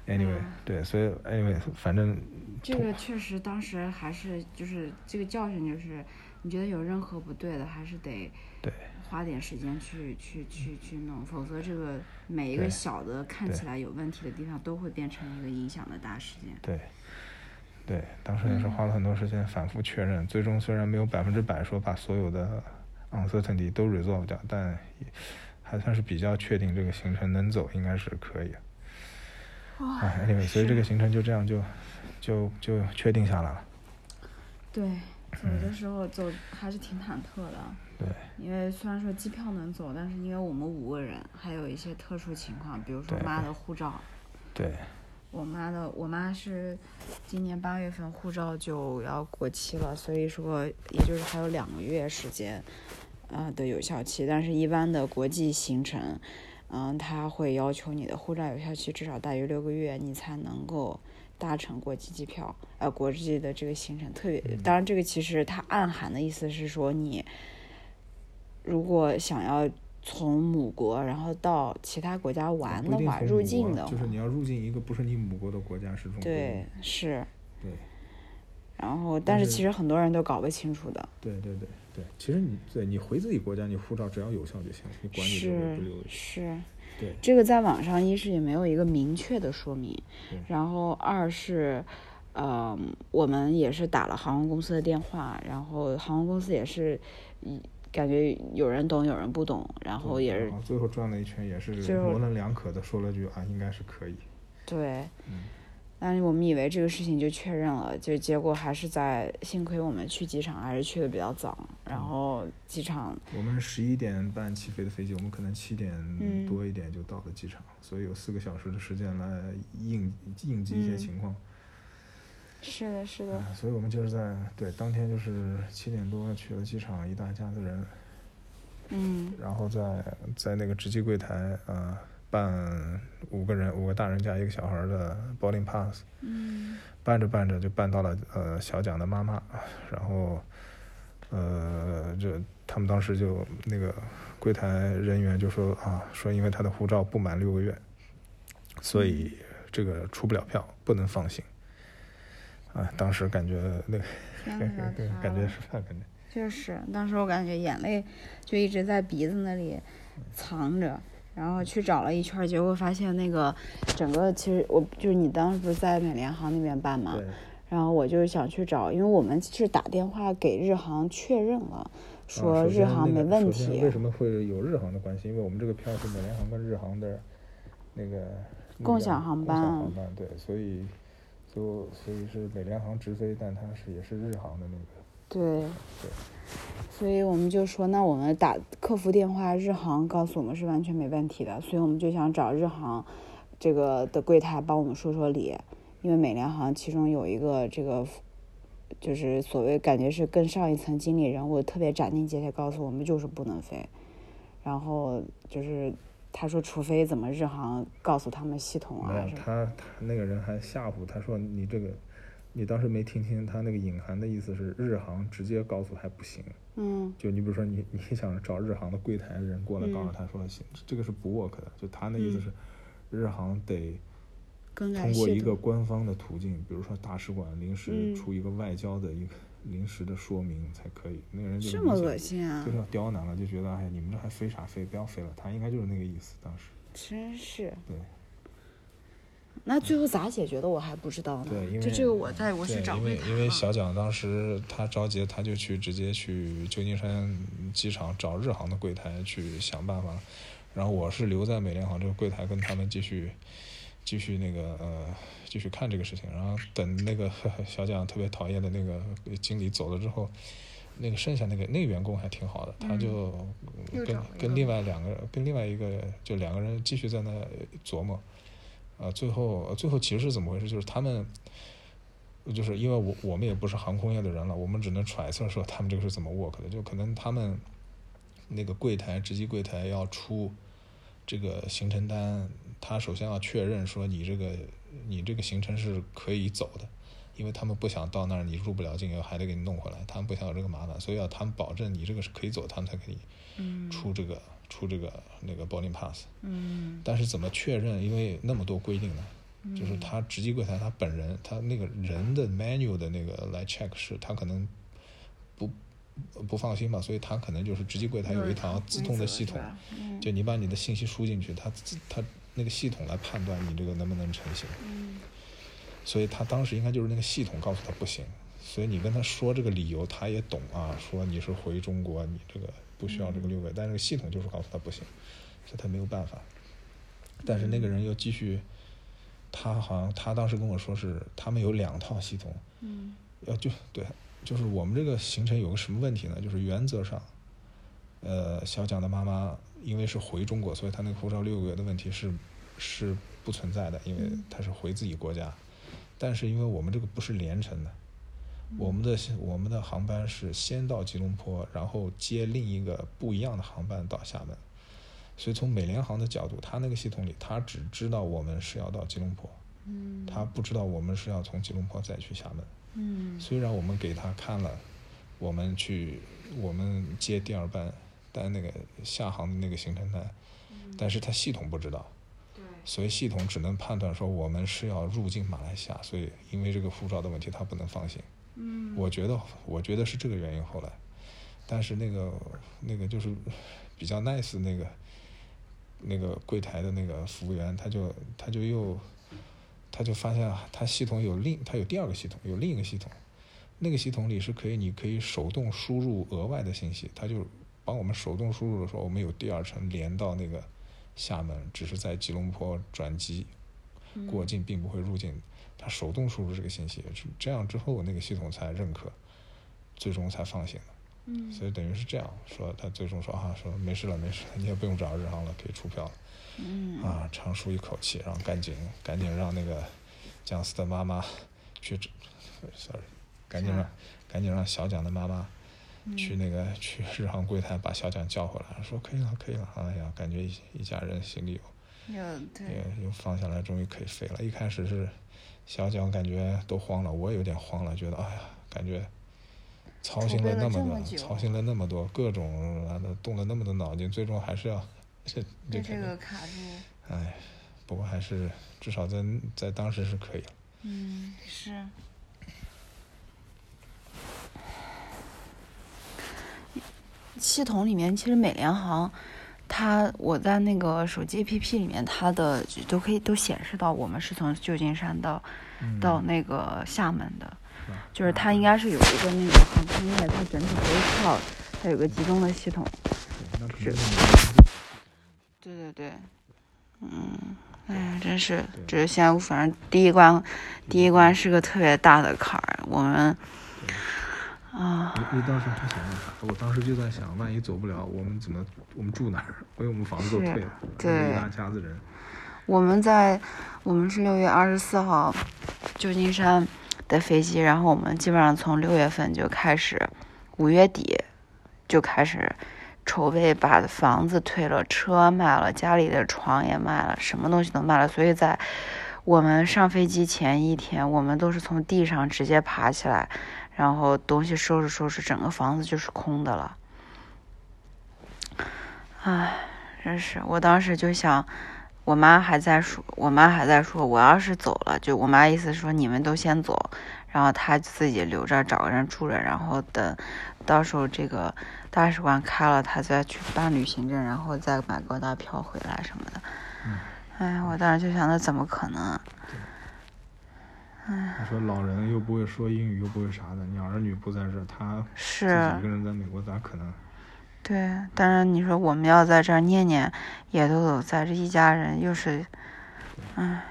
[0.08, 2.20] ，anyway，嗯对，所以 anyway，反正
[2.64, 6.04] 这个确实当时还是就是这个教训，就是
[6.42, 8.32] 你觉得有任何不对的，还是得
[8.64, 8.74] 对
[9.08, 16.50] 花点时间去去去去弄，否则这个每一个小的看起来有问题的地方，都会变成一个影响的大事件。
[16.64, 16.82] 对，对，
[18.24, 22.64] 当时也是花了很多时间反复确认，最终虽然没有百分之百说把所有的
[23.12, 25.08] uncertainty 都 resolve 掉，但也
[25.64, 28.56] 还算是比较确定这个行程能走，应该是可以。
[29.80, 31.62] 哎，anyway，所以这个行程就这样就
[32.20, 33.64] 就就确定下来了。
[34.72, 34.84] 对，
[35.34, 37.58] 走的时候走还是挺忐忑的，
[37.98, 44.00] 对，因为虽然说机票能走，但是因为我们五个人，还有一些特殊情况，比如说妈的护照。
[44.54, 44.72] 对，
[45.32, 46.78] 我妈的，我妈是
[47.26, 52.62] 今年八月份护照就要过期了，所以说也就是还有两个月时间，
[53.30, 54.28] 呃的有效期。
[54.28, 56.20] 但是，一般的国际行程，
[56.68, 61.00] 嗯、他会要求你的护照有效期至少大于六个月，你才能够
[61.38, 64.12] 搭乘国际机票，呃，国际的这个行程。
[64.12, 67.26] 特别，当然这个其实它暗含的意思是说，你
[68.64, 69.70] 如果想要
[70.02, 77.26] 从母国然后到其他国家玩的话，入境的话，就是你要入境一个不是你母国的国家是这种对，是。
[77.62, 77.72] 对
[78.78, 85.94] 然后，但是是其实很多人都搞不清楚的，对对对对，其实你对你回自己国家，你护照只要有效就行，你管你留是不留。
[86.08, 86.58] 是，
[87.00, 89.96] 对这个在网上一是也没有一个明确的说明，
[90.48, 91.86] 然后二是，
[92.34, 92.76] 呃，
[93.12, 97.00] 我们也是打了航空公司的电话，然后航空公司也是，
[97.42, 104.16] 一感觉有人懂有人不懂，然后也是后最后转了一圈，也是模棱两可的说了句啊，应该是可以。
[104.66, 105.44] 对，嗯
[106.04, 119.44] 但是我们以为这个事情就确认了，就结果还是在，幸亏我们去机场还是去的比较早，然嗯后机场我们十一点半起飞的飞机，我们可能七点嗯多一点就到了机场，所以有四个小时的时间来
[119.78, 120.12] 应
[120.44, 121.36] 应急一些嗯情况。
[122.62, 127.86] 是的，是的，啊所以我们就是在对当天就是七点多去了机场，一大家子人，
[128.90, 129.34] 嗯。
[129.42, 129.82] 然后在
[130.36, 131.98] 在那个值机柜台呃
[132.30, 136.78] 办五个人五个大人加一个小孩的 boarding pass，嗯。
[137.04, 139.42] 办着办着就办到了呃小蒋的妈妈，
[139.92, 140.40] 然后
[141.32, 142.30] 呃就
[142.68, 143.92] 他们当时就那个
[144.38, 147.76] 柜台人员就说啊说因为他的护照不满六个月，
[148.82, 149.36] 所以
[149.72, 151.44] 这个出不了票，不能放行。
[152.74, 154.04] 啊，当时感觉那个
[154.44, 154.60] 天
[155.22, 155.94] 感觉是感觉
[156.34, 158.04] 就是，当时我感觉眼泪
[158.46, 159.78] 就一直在鼻子那里
[160.34, 161.00] 藏着，
[161.36, 163.54] 然后去找了一圈儿，结果发现那个
[163.96, 167.16] 整个其实我就是你当时不是在美联航那边办嘛？
[167.18, 167.26] 对。
[167.70, 171.90] 然后我就是想去找，因为我们是打电话给日航确认了，
[172.28, 175.30] 说日航没问题，为什么会有日航的关系？
[175.30, 177.18] 因为我们这个票是美联航跟日航的
[177.94, 178.28] 那个
[178.84, 180.86] 共享航班共享航班对，所以
[181.54, 185.62] 就所以是美联航直飞，但它是也是日航的那个对
[186.02, 186.10] 对，
[186.90, 193.06] 所以我们就说，那我们打客服电话，日航告诉我们是完全没问题的，所以我们就想找日航
[193.60, 195.58] 这个的柜台帮我们说说理，
[196.02, 198.08] 因为美联航其中有一个这个。
[199.00, 203.88] 就是所谓感觉是跟上一层经理人物特别斩钉截铁告诉我们就是不能飞，
[204.64, 205.94] 然后就是
[206.32, 211.90] 他说，除非怎么日航告诉他们系统啊，没有，他他那个人还吓唬他说你这个，
[212.54, 216.44] 你当时没听清他那个隐含的意思是日航直接告诉还不行，
[216.76, 217.14] 嗯。
[217.18, 220.14] 就你比如说你你想找日航的柜台的人过来告诉嗯。
[220.14, 222.52] 他说行，这个是不 work 的，就他那意思是
[223.10, 224.00] 日航得
[224.74, 228.16] 通过一个官方的途径，比如说大使馆临时嗯。
[228.16, 231.20] 出一个外交的一个临时的说明才可以。
[231.32, 232.78] 那个人就这么恶心啊就是！
[232.78, 234.86] 要刁难了，就觉得哎，你们这还飞啥飞？
[234.86, 235.30] 不要飞了。
[235.36, 236.66] 他应该就是那个意思，当时。
[236.94, 237.74] 真是。
[237.88, 237.98] 对
[239.64, 241.48] 那最后咋解决的我还不知道呢。
[241.50, 247.38] 对，因为就这个我在我去找因找柜台为因为小蒋当时他着急，他就去直接去旧金山
[247.74, 250.18] 机场找日航的柜台去想办法，
[250.74, 253.32] 然后我是留在美联航这个柜台跟他们继续
[254.04, 257.32] 继续那个呃继续看这个事情，然后等那个
[257.66, 259.02] 小蒋特别讨厌的那个
[259.42, 260.30] 经理走了之后。
[260.98, 263.34] 那个剩下那个那个员工还挺好的，他就
[264.06, 267.32] 跟跟另外两个跟另外一个就两个人继续在那
[267.84, 268.22] 琢磨，
[269.00, 270.70] 啊，最后最后其实是怎么回事？
[270.70, 271.26] 就是他们，
[272.54, 277.60] 就是因为我我们也不是航空业的人了，我们只能揣测说他们这个是怎么 work 的，就可能他们
[278.50, 280.54] 那个柜台值机柜台要出
[281.26, 282.48] 这个行程单，
[282.82, 284.58] 他首先要确认说你这个
[285.08, 286.86] 你这个行程是可以走的。
[287.38, 293.18] 因为他们不想到那儿你入不了境，还得给你弄回来，他们不想有这个麻烦，所以要他们保证你这个是可以走，他们才可以
[293.90, 294.40] 出这个、
[294.70, 296.26] 出这个那个 boarding pass。
[296.42, 298.04] 嗯但是怎么确认？
[298.04, 299.24] 因为那么多规定呢，
[299.76, 304.68] 就是他值机柜台他本人，他那个人的 manual 的那个来 check 是，他可能
[305.56, 305.70] 不
[306.48, 309.60] 不放心吧，所以他可能就是值机柜台有一套自动的系统，
[309.98, 312.22] 嗯就你把你的信息输进去，他自他
[312.56, 314.68] 那个系统来判断你这个能不能成型。
[314.86, 315.20] 嗯
[316.04, 318.26] 所以他当时应该就是那个系统告诉他不行，
[318.60, 325.04] 所以你跟他说这个理由，他也懂啊，说你是回中国，你这个不需要这个六个，但是系统就是告诉他不行，
[325.68, 326.42] 所以他没有办法。
[327.46, 328.60] 但是那个人又继续，
[329.52, 334.04] 他好像他当时跟我说是他们有两套系统，嗯要就对，
[334.44, 336.42] 就是我们这个行程有个什么问题呢？
[336.42, 337.22] 就是原则上，
[338.22, 342.32] 呃，小蒋的妈妈因为是回中国，所以他那个护照六个月的问题是
[342.78, 345.54] 是不存在的，因为他是回自己国家。
[346.18, 347.92] 但是因为我们这个不是连程的，
[348.78, 354.56] 我们的我们的航班是先到吉隆坡，然后接另一个不一样的航班到厦门。
[355.38, 359.50] 所以从美联航的角度，他那个系统里，他只知道我们是要到吉隆坡，
[359.88, 362.64] 嗯它不知道我们是要从吉隆坡再去厦门。
[362.94, 364.78] 嗯虽然我们给他看了，
[365.40, 366.20] 我们去
[366.60, 367.92] 我们接第二班，
[368.32, 368.72] 但那个
[369.04, 370.30] 下航的那个行程单，
[370.98, 372.10] 但是他系统不知道，
[372.56, 372.64] 对。
[372.86, 378.22] 所以系统只能判断说我们是要入境马来西亚，所以因为这个护照的问题，他不能放行。
[378.56, 378.96] 嗯。
[378.98, 380.90] 我觉得我觉得是这个原因后来，
[381.68, 382.34] 但是那个
[382.80, 383.34] 那个就是
[383.98, 384.88] 比较 nice 那个
[386.00, 389.00] 那个柜台的那个服务员，他就他就又
[389.92, 393.12] 他就发现啊，他系统有另他有第二个系统，有另一个系统，
[393.80, 397.46] 那个系统里是可以你可以手动输入额外的信息，他就
[397.84, 400.64] 帮我们手动输入的时候，我们有第二层连到那个
[401.16, 403.46] 厦门，只是在吉隆坡转机
[404.30, 405.42] 过境，并不会入境。
[405.78, 407.04] 他手动输入这个信息，
[407.40, 409.12] 这样之后那个系统才认可，
[409.96, 410.86] 最终才放行的。
[411.26, 416.12] 嗯所以等于是这样说，他最终说啊，说没事了，没事了，你也不用找日航了，可以出票了。
[416.58, 419.84] 嗯啊，长舒一口气，然后赶紧赶紧让那个
[420.44, 421.24] 姜思的妈妈
[421.80, 422.00] 去
[422.76, 423.02] ，sorry，
[423.48, 423.90] 赶紧让
[424.28, 425.48] 赶紧让小蒋的妈妈
[426.18, 431.60] 去那个 去日航柜台把小蒋叫回来，说可以了可以了，哎呀，感觉一一家人心里
[432.08, 432.66] 有有对
[433.04, 434.44] 又放下来，终于可以飞了。
[434.44, 435.08] 一开始是
[435.66, 439.06] 小蒋感觉都慌了，我也有点慌了，觉得哎呀，感觉
[440.02, 444.84] 操心了了那么多，么操心了那么多，各种啊动了那么多脑筋，最终还是要
[445.26, 446.54] 这这这个卡住。
[447.10, 447.36] 哎，
[447.86, 449.24] 不过还是至少在
[449.56, 450.52] 在当时是可以了。
[450.82, 451.86] 嗯，是。
[457.38, 459.12] 系统里面其实美联航，
[459.68, 465.42] 它我在那个手机 APP 里面，它的都可以都显示到我们是从旧金山到、
[466.00, 467.52] 到那个厦门的，
[468.14, 471.38] 就是它应该是有一个那个航空业，它整体这一套，
[471.82, 472.86] 它有个集中的系统。
[473.80, 473.94] 是。
[475.64, 476.14] 对对对，
[477.02, 477.56] 嗯，
[477.88, 480.44] 哎呀，真是，这是现在反正第一关，
[480.90, 483.38] 第一关是个特别大的坎儿，我们
[484.72, 486.32] 啊，你你当时还想那啥？
[486.42, 489.56] 我当时就在想，万一走不了，我们怎么我们住哪儿？
[489.78, 492.00] 因为我们房子都退了，对一大家子人。
[492.66, 493.40] 我们在
[493.84, 495.34] 我们是六月二十四号
[495.96, 496.66] 旧金山
[497.10, 500.00] 的飞机，然后我们基本上从六月份就开始，
[500.56, 501.22] 五月底
[501.90, 502.56] 就开始
[503.06, 508.08] 筹备把房子退了，车卖了，家里的床也卖了，什么东西都卖了。
[508.08, 508.58] 所以在
[509.26, 513.28] 我们上飞机前一天，我们都是从地上直接爬起来，
[513.82, 516.78] 然后东西收拾收拾，整个房子就是空的了。
[519.24, 519.56] 唉，
[520.04, 521.44] 真是，我当时就想，
[522.04, 526.92] 我妈还在说，我妈还在说，我要是走了，就我妈意思说你们都先走，
[527.30, 530.16] 然后她自己留着找个人住着，然后等
[530.64, 531.56] 到时候这个
[531.90, 536.42] 大使馆开了，她再去办旅行证，然后再买高大票回来什么的。
[536.86, 537.00] 嗯，
[537.40, 539.20] 哎，我当时就想，那怎么可能？
[541.08, 546.94] 唉，他说老人又不会说英语，又不会啥的，你儿女不在这儿，他自是己一个人在美国咋可能？
[547.64, 550.12] 对，但是你说我们要在这儿念念，
[550.50, 552.46] 也都有在这一家人，又是，
[553.36, 553.64] 唉，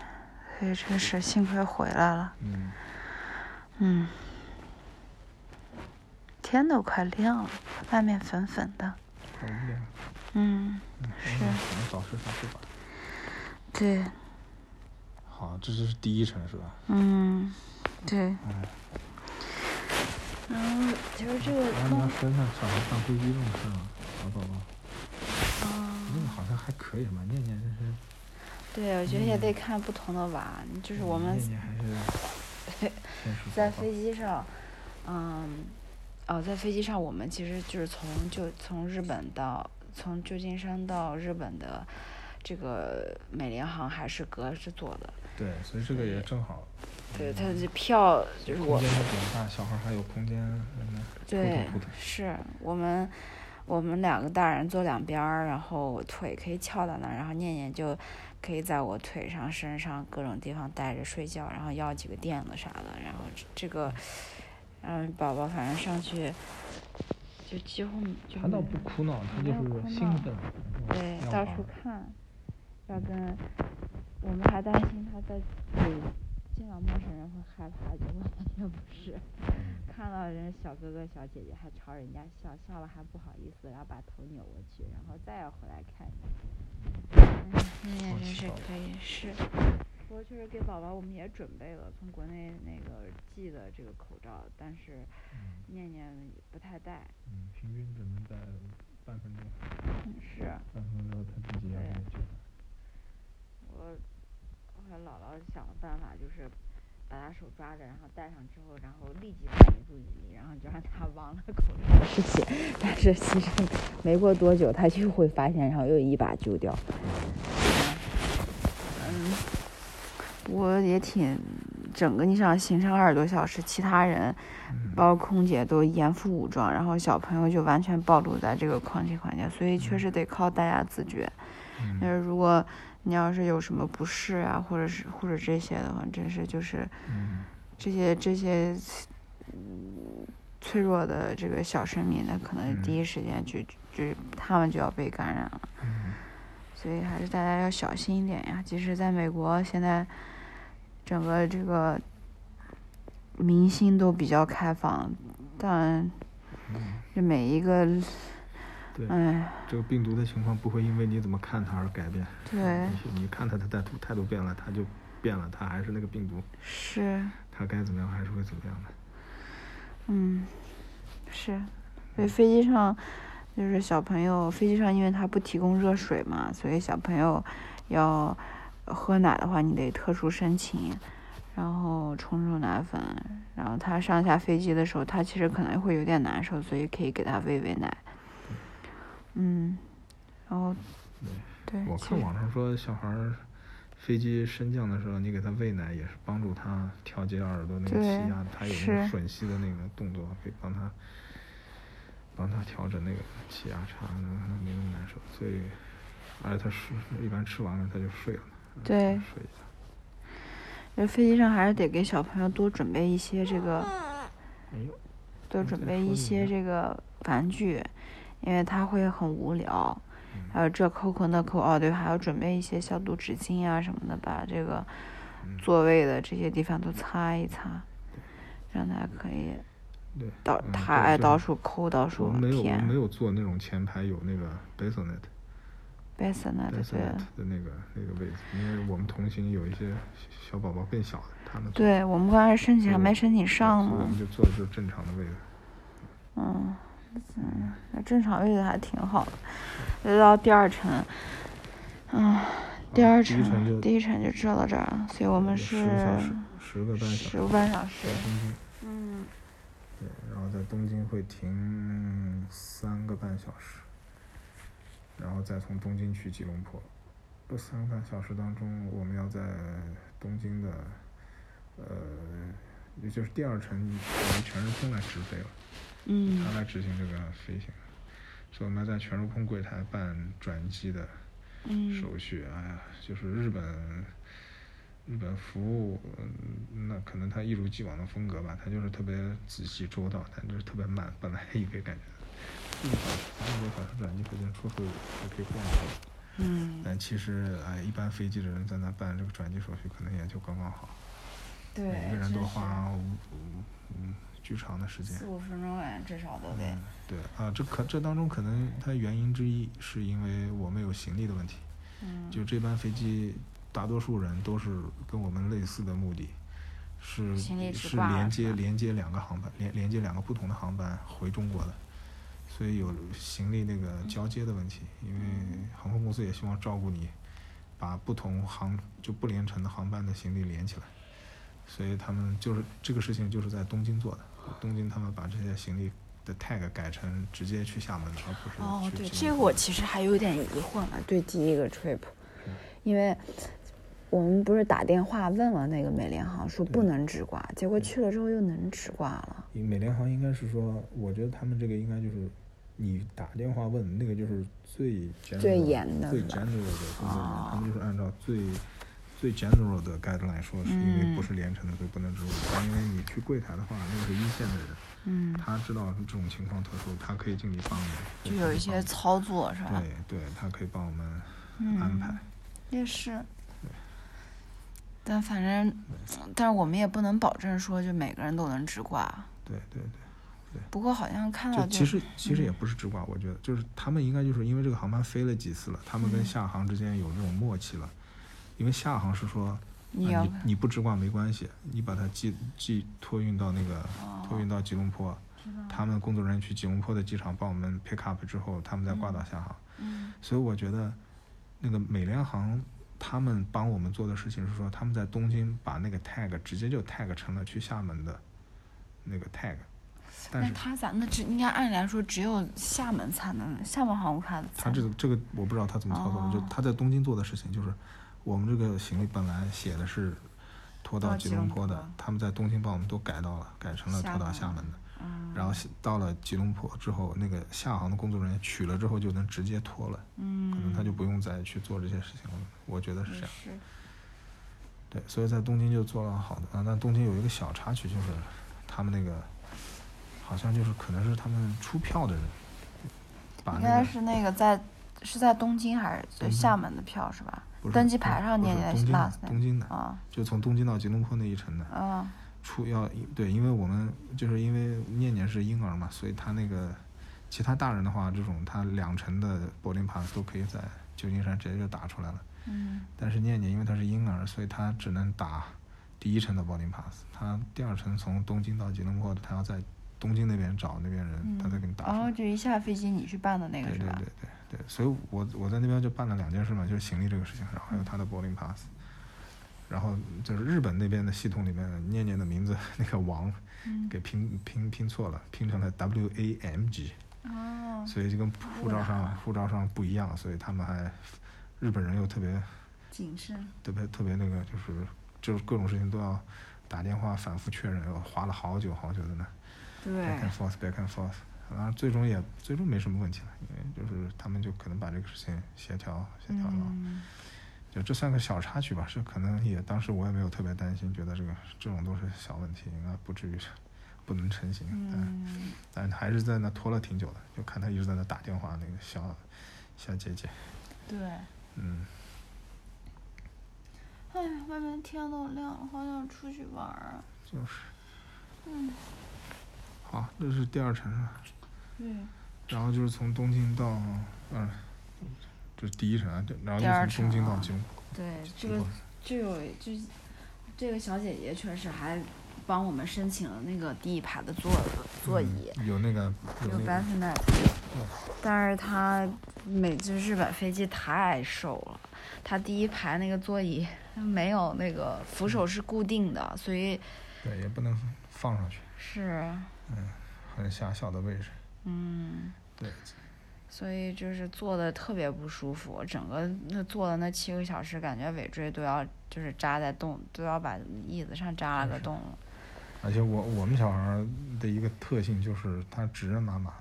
[0.59, 2.33] 所以真是幸亏回来了。
[2.41, 2.73] 嗯，
[3.79, 4.09] 嗯，
[6.41, 7.51] 天都快亮了，
[7.91, 8.93] 外面粉粉的。
[9.43, 9.79] 嗯，
[10.35, 10.81] 嗯，
[11.25, 11.39] 是
[11.91, 12.61] 早睡早睡吧。
[13.73, 14.05] 对，
[15.41, 16.65] 好，这就是第一层是吧？
[16.89, 17.51] 嗯，
[18.07, 18.19] 对。
[18.21, 18.37] 哎，
[20.51, 23.81] 然后其实这个然后你要东，说一下小孩上飞机这种事儿啊，
[24.21, 27.23] 小宝宝，啊，那个好像还可以吧？
[27.27, 27.95] 念念真是，
[28.75, 31.81] 对，我觉得也得看不同的娃，就是我们念念还是
[33.25, 34.45] 天使在飞机上，
[35.07, 35.65] 嗯，
[36.27, 41.87] 哦，在飞机上，我们其实就是从就从日本到从旧金山到日本的
[42.43, 46.67] 这个美联航还是隔着坐的，对，所以这个也正好。
[47.19, 50.39] 对，它这票就是我空间还比较大，小孩还有空间，
[50.79, 53.11] 嗯，对扑腾扑腾，是我们
[53.67, 57.99] 我们两个大人坐两边儿，然后我腿可以翘到那儿，然后念念就
[58.41, 63.93] 可以在我腿上、身上各种地方待着睡觉，然后要几个垫子啥的，然后这这个，
[64.83, 66.33] 嗯，宝宝反正上去
[67.51, 70.33] 就几乎就他倒不哭闹，他就是兴奋，
[70.91, 72.09] 对到处看，
[72.91, 73.37] 要跟
[74.23, 75.41] 我们还担心他在
[75.75, 76.01] 对
[76.57, 79.19] 见到陌生人会害怕，结果完全不是。
[79.43, 87.21] 嗯 看到人小哥哥小姐姐还朝人家笑，笑了还不好意思，然后把头扭过去，然后再要回来看你。
[87.21, 87.45] 哎，
[88.01, 89.31] 那也真是可以是。
[90.09, 96.11] 不过确实给宝宝我们也准备了从国内那个寄的这个口罩，但是嗯念念
[96.51, 97.07] 不太戴。
[97.29, 98.37] 嗯，平均只能在
[99.05, 99.45] 半分钟，
[100.07, 102.19] 嗯，是半分钟他自己要对给救。
[103.81, 103.97] 我
[104.77, 106.49] 后来姥姥想的办法就是。
[107.13, 112.47] 把他手抓着，然后戴上之后，然后立即转移注意力，然后就让他 忘了口罩的事情。
[112.81, 113.51] 但是其实
[114.05, 116.73] 没过多久，他就会发现，然后又一把揪掉。
[119.09, 119.33] 嗯，
[120.51, 121.37] 我也挺
[121.93, 124.33] 整个你想行程二十多小时，其他人
[124.71, 131.29] 嗯包括空姐都严副武装，然后小朋友就完全暴露在这个空气环境，所以确实得靠大家自觉。
[132.01, 132.65] 但嗯是如果
[133.03, 137.45] 你要是有什么不适啊，或者是或者这些的话，真是就是嗯
[137.79, 138.77] 这些这些
[139.53, 140.27] 嗯
[140.61, 143.59] 脆弱的这个小生命，那可能嗯第一时间就
[143.93, 145.61] 就他们就要被感染了。
[145.83, 146.13] 嗯
[146.75, 148.63] 所以还是大家要小心一点呀。
[148.65, 150.07] 即使在美国，现在
[151.05, 152.01] 整个这个
[153.37, 155.11] 明星都比较开放，
[155.59, 156.11] 但
[156.73, 156.81] 嗯，
[157.15, 157.87] 这每一个，
[159.07, 162.27] 对，哎，这个病毒的情况不会因为你怎么看它而改变。
[162.51, 164.85] 对，你你看它的态度态度变了，它就
[165.23, 168.91] 变了，它还是那个病毒，是，它该怎么样还是会怎么样的。
[170.09, 170.47] 嗯，
[171.31, 171.61] 是，
[172.15, 172.97] 所以飞机上
[173.57, 177.45] 就是小朋友，飞机上因为它不提供热水嘛，所以小朋友
[177.89, 178.37] 要
[178.87, 180.93] 喝奶的话，你得特殊申请，
[181.55, 183.01] 然后冲冲奶粉，
[183.55, 187.97] 然后他上下飞机的时候，他其实可能会有点难受，所以可以给他喂喂奶。
[189.43, 189.79] 嗯，
[190.51, 190.77] 然后
[191.65, 193.35] 对，我看网上说小孩儿
[193.97, 200.91] 飞机升降的时候，你给他喂奶也是帮助他调节耳朵那个气压，他有那个吮吸的那个动作，可以帮他
[202.37, 203.17] 帮他调整那个
[203.49, 205.15] 气压差，让他没那么难受。
[205.33, 205.63] 所以，
[206.43, 208.43] 而且他睡一般吃完了他就睡了
[208.85, 210.31] 对睡一下。
[210.97, 213.83] 在飞机上还是得给小朋友多准备一些这个。
[215.49, 217.83] 多准备一些这个玩具，
[218.43, 219.97] 因为他会很无聊。
[220.35, 224.85] 嗯还有这抠抠那抠，哦对，还要准备一些消毒纸巾啊什么的，把这个
[225.45, 227.81] 嗯座位的这些地方都擦一擦，
[228.73, 229.55] 让他可以
[230.19, 232.95] 对，到嗯他爱到处抠到我处们没有没。
[232.95, 235.21] 有坐那种前排有那个 bassinet
[236.19, 239.93] bassinet 对的那个那个位置，因为我们同行有一些
[240.29, 244.19] 小宝宝更小的，他们对，我们刚开始申请还没申请上呢我们。
[244.19, 245.31] 就坐的就是正常的位置。
[246.37, 246.75] 嗯，
[247.37, 249.33] 嗯，那正常位置还挺好的。
[250.05, 251.05] 就到第二层，
[252.13, 252.41] 嗯，
[252.95, 258.09] 第二层第一层就知道到这儿了，所以我们十是十个半小时十个半小时
[258.83, 259.25] 嗯，
[259.99, 263.81] 对，然后在东京会停三个半小时，
[265.19, 266.81] 然后再从东京去吉隆坡。
[267.49, 269.41] 这三个半小时当中，我们要在
[270.21, 270.69] 东京的，
[271.77, 271.85] 呃，
[273.03, 275.47] 也就是第二层由全日空来直飞了。
[276.13, 277.69] 嗯他来执行这个飞行，
[278.51, 281.09] 所以我们要在全日空柜台办转机的
[281.65, 282.45] 嗯手续。
[282.53, 283.63] 哎呀，就是日本，
[285.07, 289.15] 日本服务，嗯那可能他一如既往的风格吧，他就是特别
[289.47, 291.13] 仔细周到，但就是特别慢。
[291.21, 296.11] 本来以为感觉一个小时、三个小时转机，可能出去就可以逛了。
[296.39, 300.89] 嗯，但其实，哎，一般飞机的人在那办这个转机手续，可能也就刚刚好，
[301.75, 302.99] 对，每个人都花五
[303.31, 303.63] 五
[303.99, 305.17] 嗯巨长的时间。
[305.17, 311.57] 四五分钟哎，至少都得嗯。，对啊，这可这当中可能它原因之一是因为我们有行李的问题，
[312.03, 313.35] 嗯，就这班飞机
[313.73, 316.29] 大多数人都是跟我们类似的目的，
[317.01, 317.37] 是
[317.73, 321.75] 是连接连接两个航班，连连接两个不同的航班回中国的，
[322.49, 325.21] 所以有行李那个交接的问题，因为
[325.77, 327.09] 航空公司也希望照顾你，
[327.79, 330.83] 把不同航就不连成的航班的行李连起来。
[331.67, 334.19] 所以他们就是这个事情就是在东京做的，
[334.61, 335.91] 东京他们把这些行李
[336.25, 340.99] 的 tag 改成直接去厦门，而不是哦，对，这个我其实还有点疑惑呢。
[341.07, 341.99] 对第一个 trip，
[342.47, 342.55] 嗯。
[342.83, 343.17] 因为
[344.09, 349.45] 我们不是打电话问了那个美联航，说不能直挂，结果去了之后又能直挂了。
[349.53, 352.29] 美联航应该是说，我觉得他们这个应该就是，
[352.77, 358.39] 你打电话问那个就是最最严的最是吧 general 的他们就是按照最
[359.21, 362.29] 最 general 的 guideline 说，是因为不嗯是连成的，所以不能直入。
[362.55, 364.67] 但因为你去柜台的话，那个是一线的人，
[365.05, 367.79] 嗯，他知道这种情况特殊，他可以尽力帮
[368.25, 369.83] 你，就有一些操作是吧？
[370.09, 371.23] 对对，他可以帮我们
[371.59, 372.17] 嗯安排。
[372.71, 373.23] 也是。
[375.05, 375.85] 但反正，
[376.35, 379.03] 但是我们也不能保证说就每个人都能直挂。
[379.45, 379.83] 对对
[380.53, 380.63] 对。
[380.71, 387.91] 不过好像看到就其实其实也不是直挂，我觉得就是他们应该就是因为这个航班飞了几次了，他们跟嗯厦航之间有这种默契了。
[388.61, 389.59] 因为厦航是说，
[389.91, 395.17] 你啊、你你不直挂没关系，你把它寄寄托运到那个哦托运到吉隆坡，
[395.67, 399.57] 他们工作人员去吉隆坡的机场帮我们 pick up 之后，他们再挂到厦航。
[399.79, 400.93] 嗯所以我觉得
[401.59, 402.61] 那个美联航
[402.99, 408.21] 他们帮我们做的事情是说，他们在东京把那个 tag 直接就 tag 成了去厦门的
[409.05, 409.57] 那个 tag，
[410.31, 410.91] 但是那他咋？
[410.93, 417.73] 那只应该按理来说只有厦门才能，厦门航空卡才他这个这个我不知道他怎么操作的，就哦他在东京做的事情就是，
[418.25, 420.17] 我们这个行李本来写的是
[420.83, 424.79] 拖到到吉隆坡的坡，他们在东京帮我们都改到了，改成了拖到厦门的。
[425.03, 432.37] 嗯然后到了吉隆坡之后，那个厦航的工作人员取了之后就能直接拖了，嗯，可能他就不用再去做这些事情了。
[432.67, 433.59] 我觉得是这样。
[434.91, 436.65] 对，所以在东京就做了好的啊。
[436.67, 438.09] 但东京有一个小插曲，就是
[438.67, 439.23] 他们那个
[440.25, 442.23] 好像就是可能是他们出票的人
[443.45, 444.61] 把应该那个是那个在
[445.03, 447.43] 是在东京还是东京厦门的票是吧？
[447.63, 451.65] 不是登机牌上念的是东京 last 的东京的，啊就从东京到吉隆坡那一程的。
[451.67, 452.11] 啊
[452.43, 456.75] 出要对，因为我们就是因为念念是婴儿嘛，所以他那个
[457.29, 460.59] 其他大人的话，这种他两程的 boarding pass 都可以在
[460.97, 462.23] 旧金山直接就打出来了。
[462.47, 465.45] 嗯但是念念因为他是婴儿，所以他只能打
[465.99, 467.05] 第一程的 boarding pass。
[467.13, 469.63] 他第二程从东京到吉隆坡的，他要在
[469.99, 471.85] 东京那边找那边人，他再给你打。
[471.85, 473.93] 哦，就一下飞机你去办的那个是吧？
[473.99, 478.65] 对对对对对，所以我我在那边就办了两件事嘛，就是行李这个事情，然后还有他的 boarding pass，
[479.69, 483.33] 然后就是日本那边的系统里面，念念的名字那个王
[483.65, 486.93] 嗯给拼拼拼错了，拼成了 W A M G，
[487.23, 488.29] 哦，所以就跟
[488.61, 490.91] 护照上护照上不一样，所以他们还
[491.61, 492.43] 日本人又特别
[492.91, 493.47] 谨慎。
[493.63, 494.87] 特别特别那个，就是
[495.23, 496.19] 就是各种事情都要
[496.67, 499.25] 打电话反复确认，又花了好久好久的呢。
[499.85, 501.15] 对 back and forth back and forth，
[501.57, 507.03] 然后最终也最终没什么问题了，因为就是他们就可能把这个事情协调协调了，嗯。
[507.73, 513.39] 就这算个小插曲吧，是可能也当时我也没有特别担心，觉得这个这种都是小问题，应该不至于
[514.05, 519.17] 不能成型，但嗯，但还是在那拖了挺久的，就看他一直在那打电话，那个小
[519.77, 520.29] 小姐姐，
[520.89, 520.99] 对。
[521.55, 521.87] 嗯，
[524.15, 527.05] 哎，外面天都亮了，好想出去玩儿啊。
[527.25, 527.53] 就是，
[528.47, 528.73] 嗯，
[529.85, 531.23] 好，这是第二层啊，
[531.81, 531.89] 对。
[532.49, 533.65] 然后就是从东京到，
[534.33, 534.49] 嗯，
[535.57, 537.61] 这是第一程啊，对然后就从东京到吉隆
[537.95, 538.05] 对，
[538.37, 538.65] 这个
[539.03, 539.73] 就有就
[540.57, 541.97] 这个小姐姐确实还
[542.47, 544.51] 帮我们申请了那个第一排的座
[545.05, 546.13] 座椅，有那个
[546.43, 547.17] 有 Bassinet，
[548.21, 549.09] 但是他
[549.45, 551.81] 每次日本飞机太瘦了，
[552.25, 553.65] 他第一排那个座椅
[553.95, 556.81] 没有那个扶手是固定的，所以
[557.23, 557.79] 对，也不能
[558.09, 559.33] 放上去，是。
[559.71, 559.89] 嗯
[560.37, 561.27] 很狭小的位置。
[561.65, 562.33] 嗯。
[562.57, 562.69] 对，
[563.49, 572.19] 所以就是坐的特别不舒服，整个那坐的那七个小时，感觉尾椎都要就是扎在洞，都要把椅子上扎了个洞了。
[572.83, 574.07] 而且我我们小孩儿
[574.39, 576.53] 的一个特性就是他只认妈妈，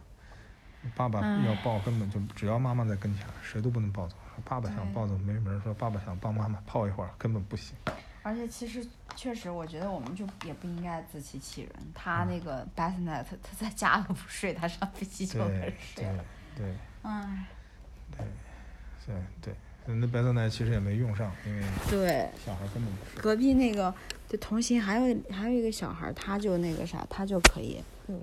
[0.95, 4.15] 爸爸要抱根本就只要妈妈在跟前儿，谁都不能抱走。
[4.35, 7.75] 说爸爸想抱走，没人说爸爸想帮妈妈泡一会儿，根本不行。
[8.21, 11.71] 而且其实确实，我觉得我们就也不应该自欺欺人。
[11.93, 16.25] 他那个 Bassinet，他在家都不睡，他上飞机就开对始睡对了。
[16.55, 17.45] 对唉，
[19.05, 23.21] 对对，那白色奶其实也没用上，因为对，小孩根本不睡。
[23.21, 23.93] 隔壁那个
[24.27, 28.19] 就同行还有还有一个小孩，他就那个啥，他就可以，嗯？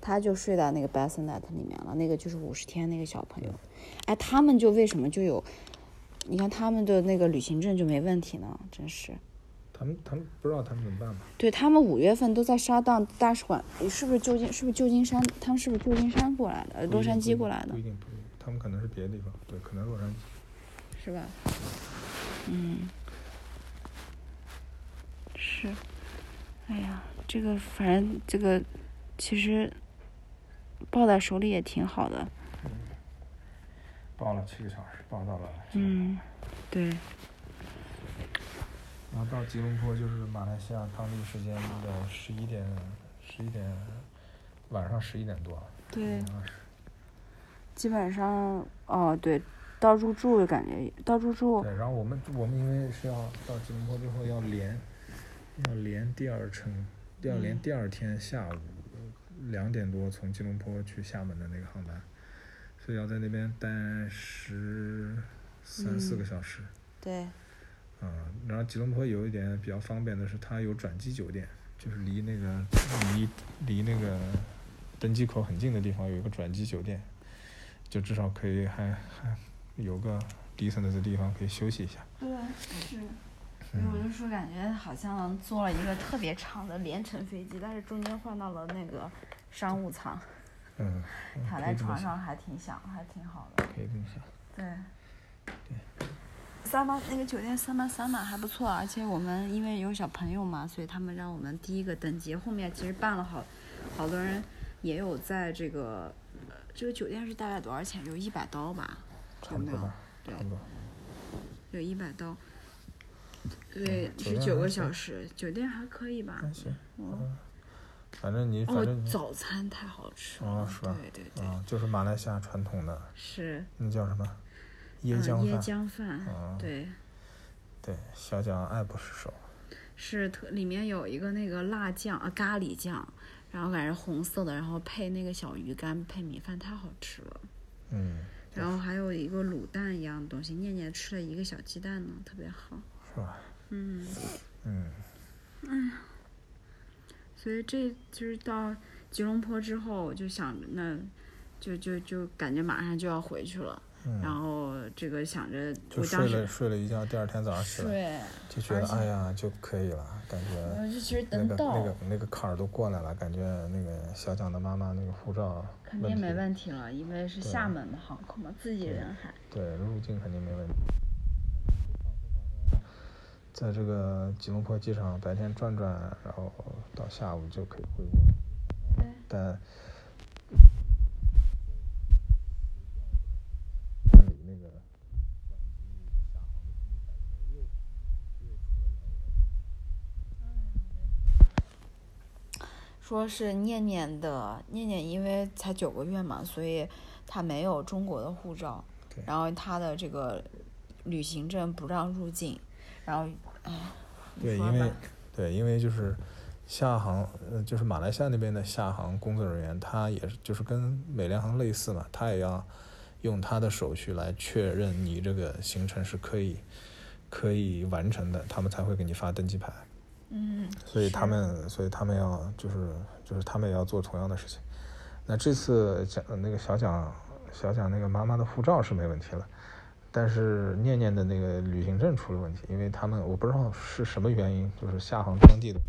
[0.00, 3.52] 他就睡在那个 Bassinet 里面了，那个就是五十天那个小朋友，
[4.06, 5.42] 哎，他们就为什么就有，
[6.28, 8.60] 你看他们的那个旅行证就没问题呢？
[8.70, 9.12] 真是，
[9.72, 11.20] 他们他们不知道他们怎么办吧？
[11.38, 15.22] 对他们五月份都在沙当大使馆，是不是旧金是不是旧金山？
[15.40, 16.80] 他们是不是旧金山过来的？
[16.80, 20.12] 呃洛杉矶过来的不一定不一定，他们可能是别的地方，对，可能洛杉矶。
[21.02, 21.22] 是吧？
[22.48, 22.88] 嗯，
[25.34, 25.68] 是，
[26.66, 28.62] 哎呀，这个反正这个
[29.16, 29.72] 其实
[30.90, 32.28] 抱在手里也挺好的，
[34.18, 35.48] 报了七个小时，报到了。
[35.72, 36.18] 嗯，
[36.70, 36.90] 对。
[39.10, 42.62] 然后到吉隆坡就是马来西亚当地时间的十一点，
[43.24, 43.64] 十一点，
[44.68, 45.62] 晚上十一点多。
[45.90, 46.22] 对
[47.74, 49.40] 基本上，哦，对，
[49.80, 53.14] 到入住感觉到入住，对，然后我们我们因为是要
[53.46, 54.78] 到吉隆坡之后要连，
[55.66, 56.86] 要连第二程，
[57.22, 58.52] 要连嗯第二天下午
[59.50, 62.02] 两点多从吉隆坡去厦门的那个航班，
[62.88, 63.68] 所以要在那边待
[64.08, 65.14] 十
[65.62, 66.62] 三四嗯个小时。
[67.02, 67.26] 对，
[68.00, 68.10] 嗯，
[68.46, 71.46] 然后吉隆坡有一点比较方便的是，它有转机酒店，
[71.78, 72.64] 就是离那个
[73.14, 73.28] 离
[73.66, 74.18] 离那个
[74.98, 76.98] 登机口很近的地方有一个转机酒店，
[77.90, 79.36] 就至少可以还还
[79.76, 80.18] 有个
[80.56, 81.98] decent 的地方可以休息一下。
[82.18, 82.30] 对，
[82.88, 82.96] 是。
[83.70, 89.10] 所以我就说，感觉好像坐了一个特别长的连程飞机，但是中间换到了那个
[89.50, 90.18] 商务舱，
[91.48, 93.64] 躺在床上还挺想，还挺好的。
[93.74, 94.22] 可以这么想。
[94.56, 94.64] 对。
[96.64, 102.36] 三八那个酒店三八三嘛还不错，而且我们因为有小朋友嘛，所以他们让我们第一个登记。
[102.36, 103.42] 后面其实办了好，
[103.96, 104.42] 好多人
[104.82, 106.12] 也有在这个，
[106.50, 108.04] 呃，这个酒店是大概多少钱？
[108.04, 108.98] 有一百刀吧？
[109.50, 110.34] 有没有差不多吧？，对。
[111.70, 112.36] 有一百刀。
[113.72, 116.42] 对，酒是九个小时，酒店还可以吧？
[116.98, 117.36] 嗯。
[118.12, 120.50] 嗯，反正你反哦早餐太好吃了。
[120.50, 123.64] 哦是吧对对对，啊，就是马来西亚传统的是。
[123.76, 124.24] 那叫什么
[125.04, 126.88] 椰嗯椰浆饭，浆饭，哦对。
[127.80, 129.32] 对，小蒋爱不释手。
[129.96, 133.06] 是特里面有一个那个辣酱啊咖喱酱，
[133.50, 137.40] 然后感觉红色的，然后配那个小鱼干配米饭太好吃了。
[137.90, 142.78] 嗯，然后还有一个卤蛋一样的东西，念念吃了一个小鸡蛋呢，特别好。
[143.14, 143.36] 是吧？
[143.70, 144.06] 嗯，
[144.64, 144.90] 嗯，
[147.40, 148.74] 所以这就是到
[149.12, 150.98] 吉隆坡之后，我就想着那，
[151.60, 169.32] 就就就感觉马上就要回去了，嗯然后这个想着就睡了睡了一觉，第二天早上起来睡，就觉得哎呀就可以了，感觉就其实那个等那个那个坎儿都过来了，感觉那个小蒋的妈妈那个护照肯定没问题了，因为是厦门的航空嘛，自己人还。
[169.48, 170.74] 对，入境肯定没问题。
[173.58, 175.90] 在这个吉隆坡机场白天转转，
[176.24, 176.52] 然后
[176.94, 178.20] 到下午就可以回国。
[178.96, 179.58] 对但。
[193.00, 196.86] 说是念念的念念，因为才九个月嘛，所以
[197.26, 198.84] 她没有中国的护照，
[199.26, 200.44] 然后她的这个
[201.02, 202.60] 旅行证不让入境，
[203.06, 203.26] 然后
[204.40, 204.92] 对，因为
[205.34, 206.14] 对，因为就是
[206.66, 212.64] 厦航，呃，就是马来西亚那边的厦航工作人员，他也是就是跟美联航类似嘛，他也要
[213.22, 216.58] 用他的手续来确认你这个行程是可以
[217.30, 219.72] 可以完成的，他们才会给你发登机牌。
[220.30, 222.92] 嗯，所以他们，所以他们要就是
[223.24, 224.60] 就是他们也要做同样的事情。
[225.24, 227.12] 那这次讲那个小蒋
[227.52, 229.48] 小蒋那个妈妈的护照是没问题了，
[230.10, 235.80] 但是念念的那个旅行证出了问题，因为他们我不知道是什么原因，就是厦航当地的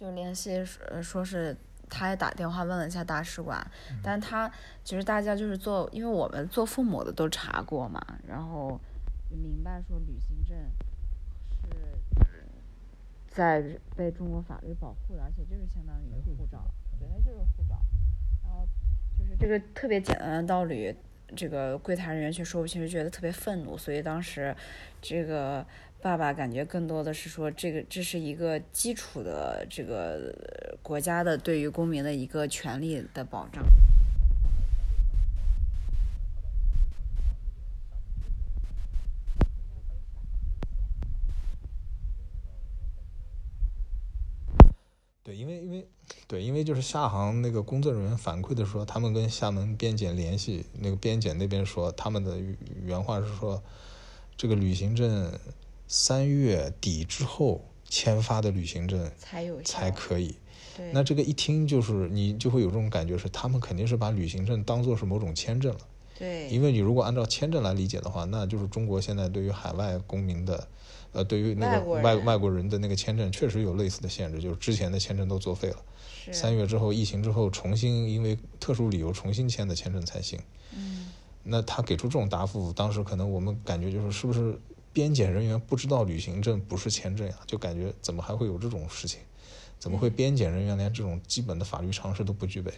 [0.00, 0.56] 就联系
[0.88, 1.54] 呃说是
[1.90, 4.50] 他也打电话问了一下大使馆，嗯但他
[4.82, 8.80] 其实大家就是做，因为我们做父母的都查过嘛，然后
[9.28, 10.56] 就明白说旅行证
[11.60, 12.46] 是
[13.28, 13.62] 在
[13.94, 16.64] 被中国法律保护的，而且就是相当于护照，
[16.98, 17.78] 对，它就是护照。
[18.42, 18.66] 然后
[19.18, 20.96] 就是这个特别简单的道理，
[21.36, 24.56] 这个柜台人员却说不清就，觉得特别愤怒，所以当时
[25.02, 25.66] 这个
[26.02, 30.34] 爸爸感觉更多的是说，这个这是一个基础的这个
[30.82, 33.62] 国家的对于公民的一个权利的保障。
[45.22, 45.86] 对，因为因为
[46.26, 52.38] 对，因为就是厦航那个工作人员反馈的说，他们跟厦门边检联系，那个边检那边说，他们的
[52.82, 53.62] 原话是说，
[54.34, 55.38] 这个旅行证
[55.92, 60.36] 三月底之后签发的旅行证才有才可以。
[60.92, 65.80] 那这个一听就是你就会有这种感觉，是他们肯定是把旅行证当做是某种签证了。
[66.16, 70.68] 对，因为你如果按照签证来理解的话，那就是中国现在对于海外公民的，
[71.10, 75.82] 呃，对于那个外外外国人的那个签证确实有类似的限制，就是之前的签证都作废了。
[76.24, 80.38] 是三月之后，疫情之后重新因为特殊理由重新签的签证才行。
[80.72, 81.08] 嗯，
[81.42, 84.56] 那他给出这种答复，当时可能我们感觉就是是不是
[84.92, 87.34] 边检人员不知道旅行证不是签证呀？
[87.46, 89.20] 就感觉怎么还会有这种事情？
[89.78, 92.72] 怎么会边检人员连这种基本的法律常识都不具备？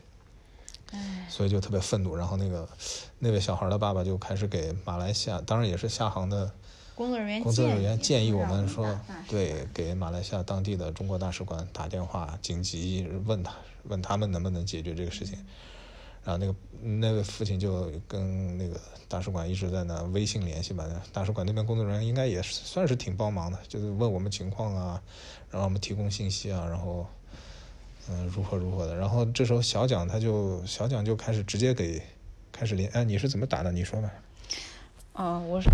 [0.92, 2.14] 唉，所以就特别愤怒。
[2.14, 2.68] 然后那个
[3.18, 6.52] 那位小孩的爸爸就开始给马来西亚，当然也是厦航的
[6.94, 13.54] 工作人员工作人员建议我们说对，给马来西亚当地的中国大使馆打电话，紧急问他，
[13.84, 15.38] 问他们能不能解决这个事情。
[16.24, 25.02] 然后那个那位父亲就跟那个大使馆一直在那微信联系吧，大使馆那边工作人员应该也是算是挺帮忙的，就是问我们情况啊，
[25.50, 27.06] 然后我们提供信息啊，然后
[28.08, 28.96] 嗯如何如何的。
[28.96, 32.00] 然后这时候小蒋他就小蒋就开始直接给
[32.50, 33.72] 开始联，哎你是怎么打的？
[33.72, 34.10] 你说吧。
[35.14, 35.68] 嗯，我是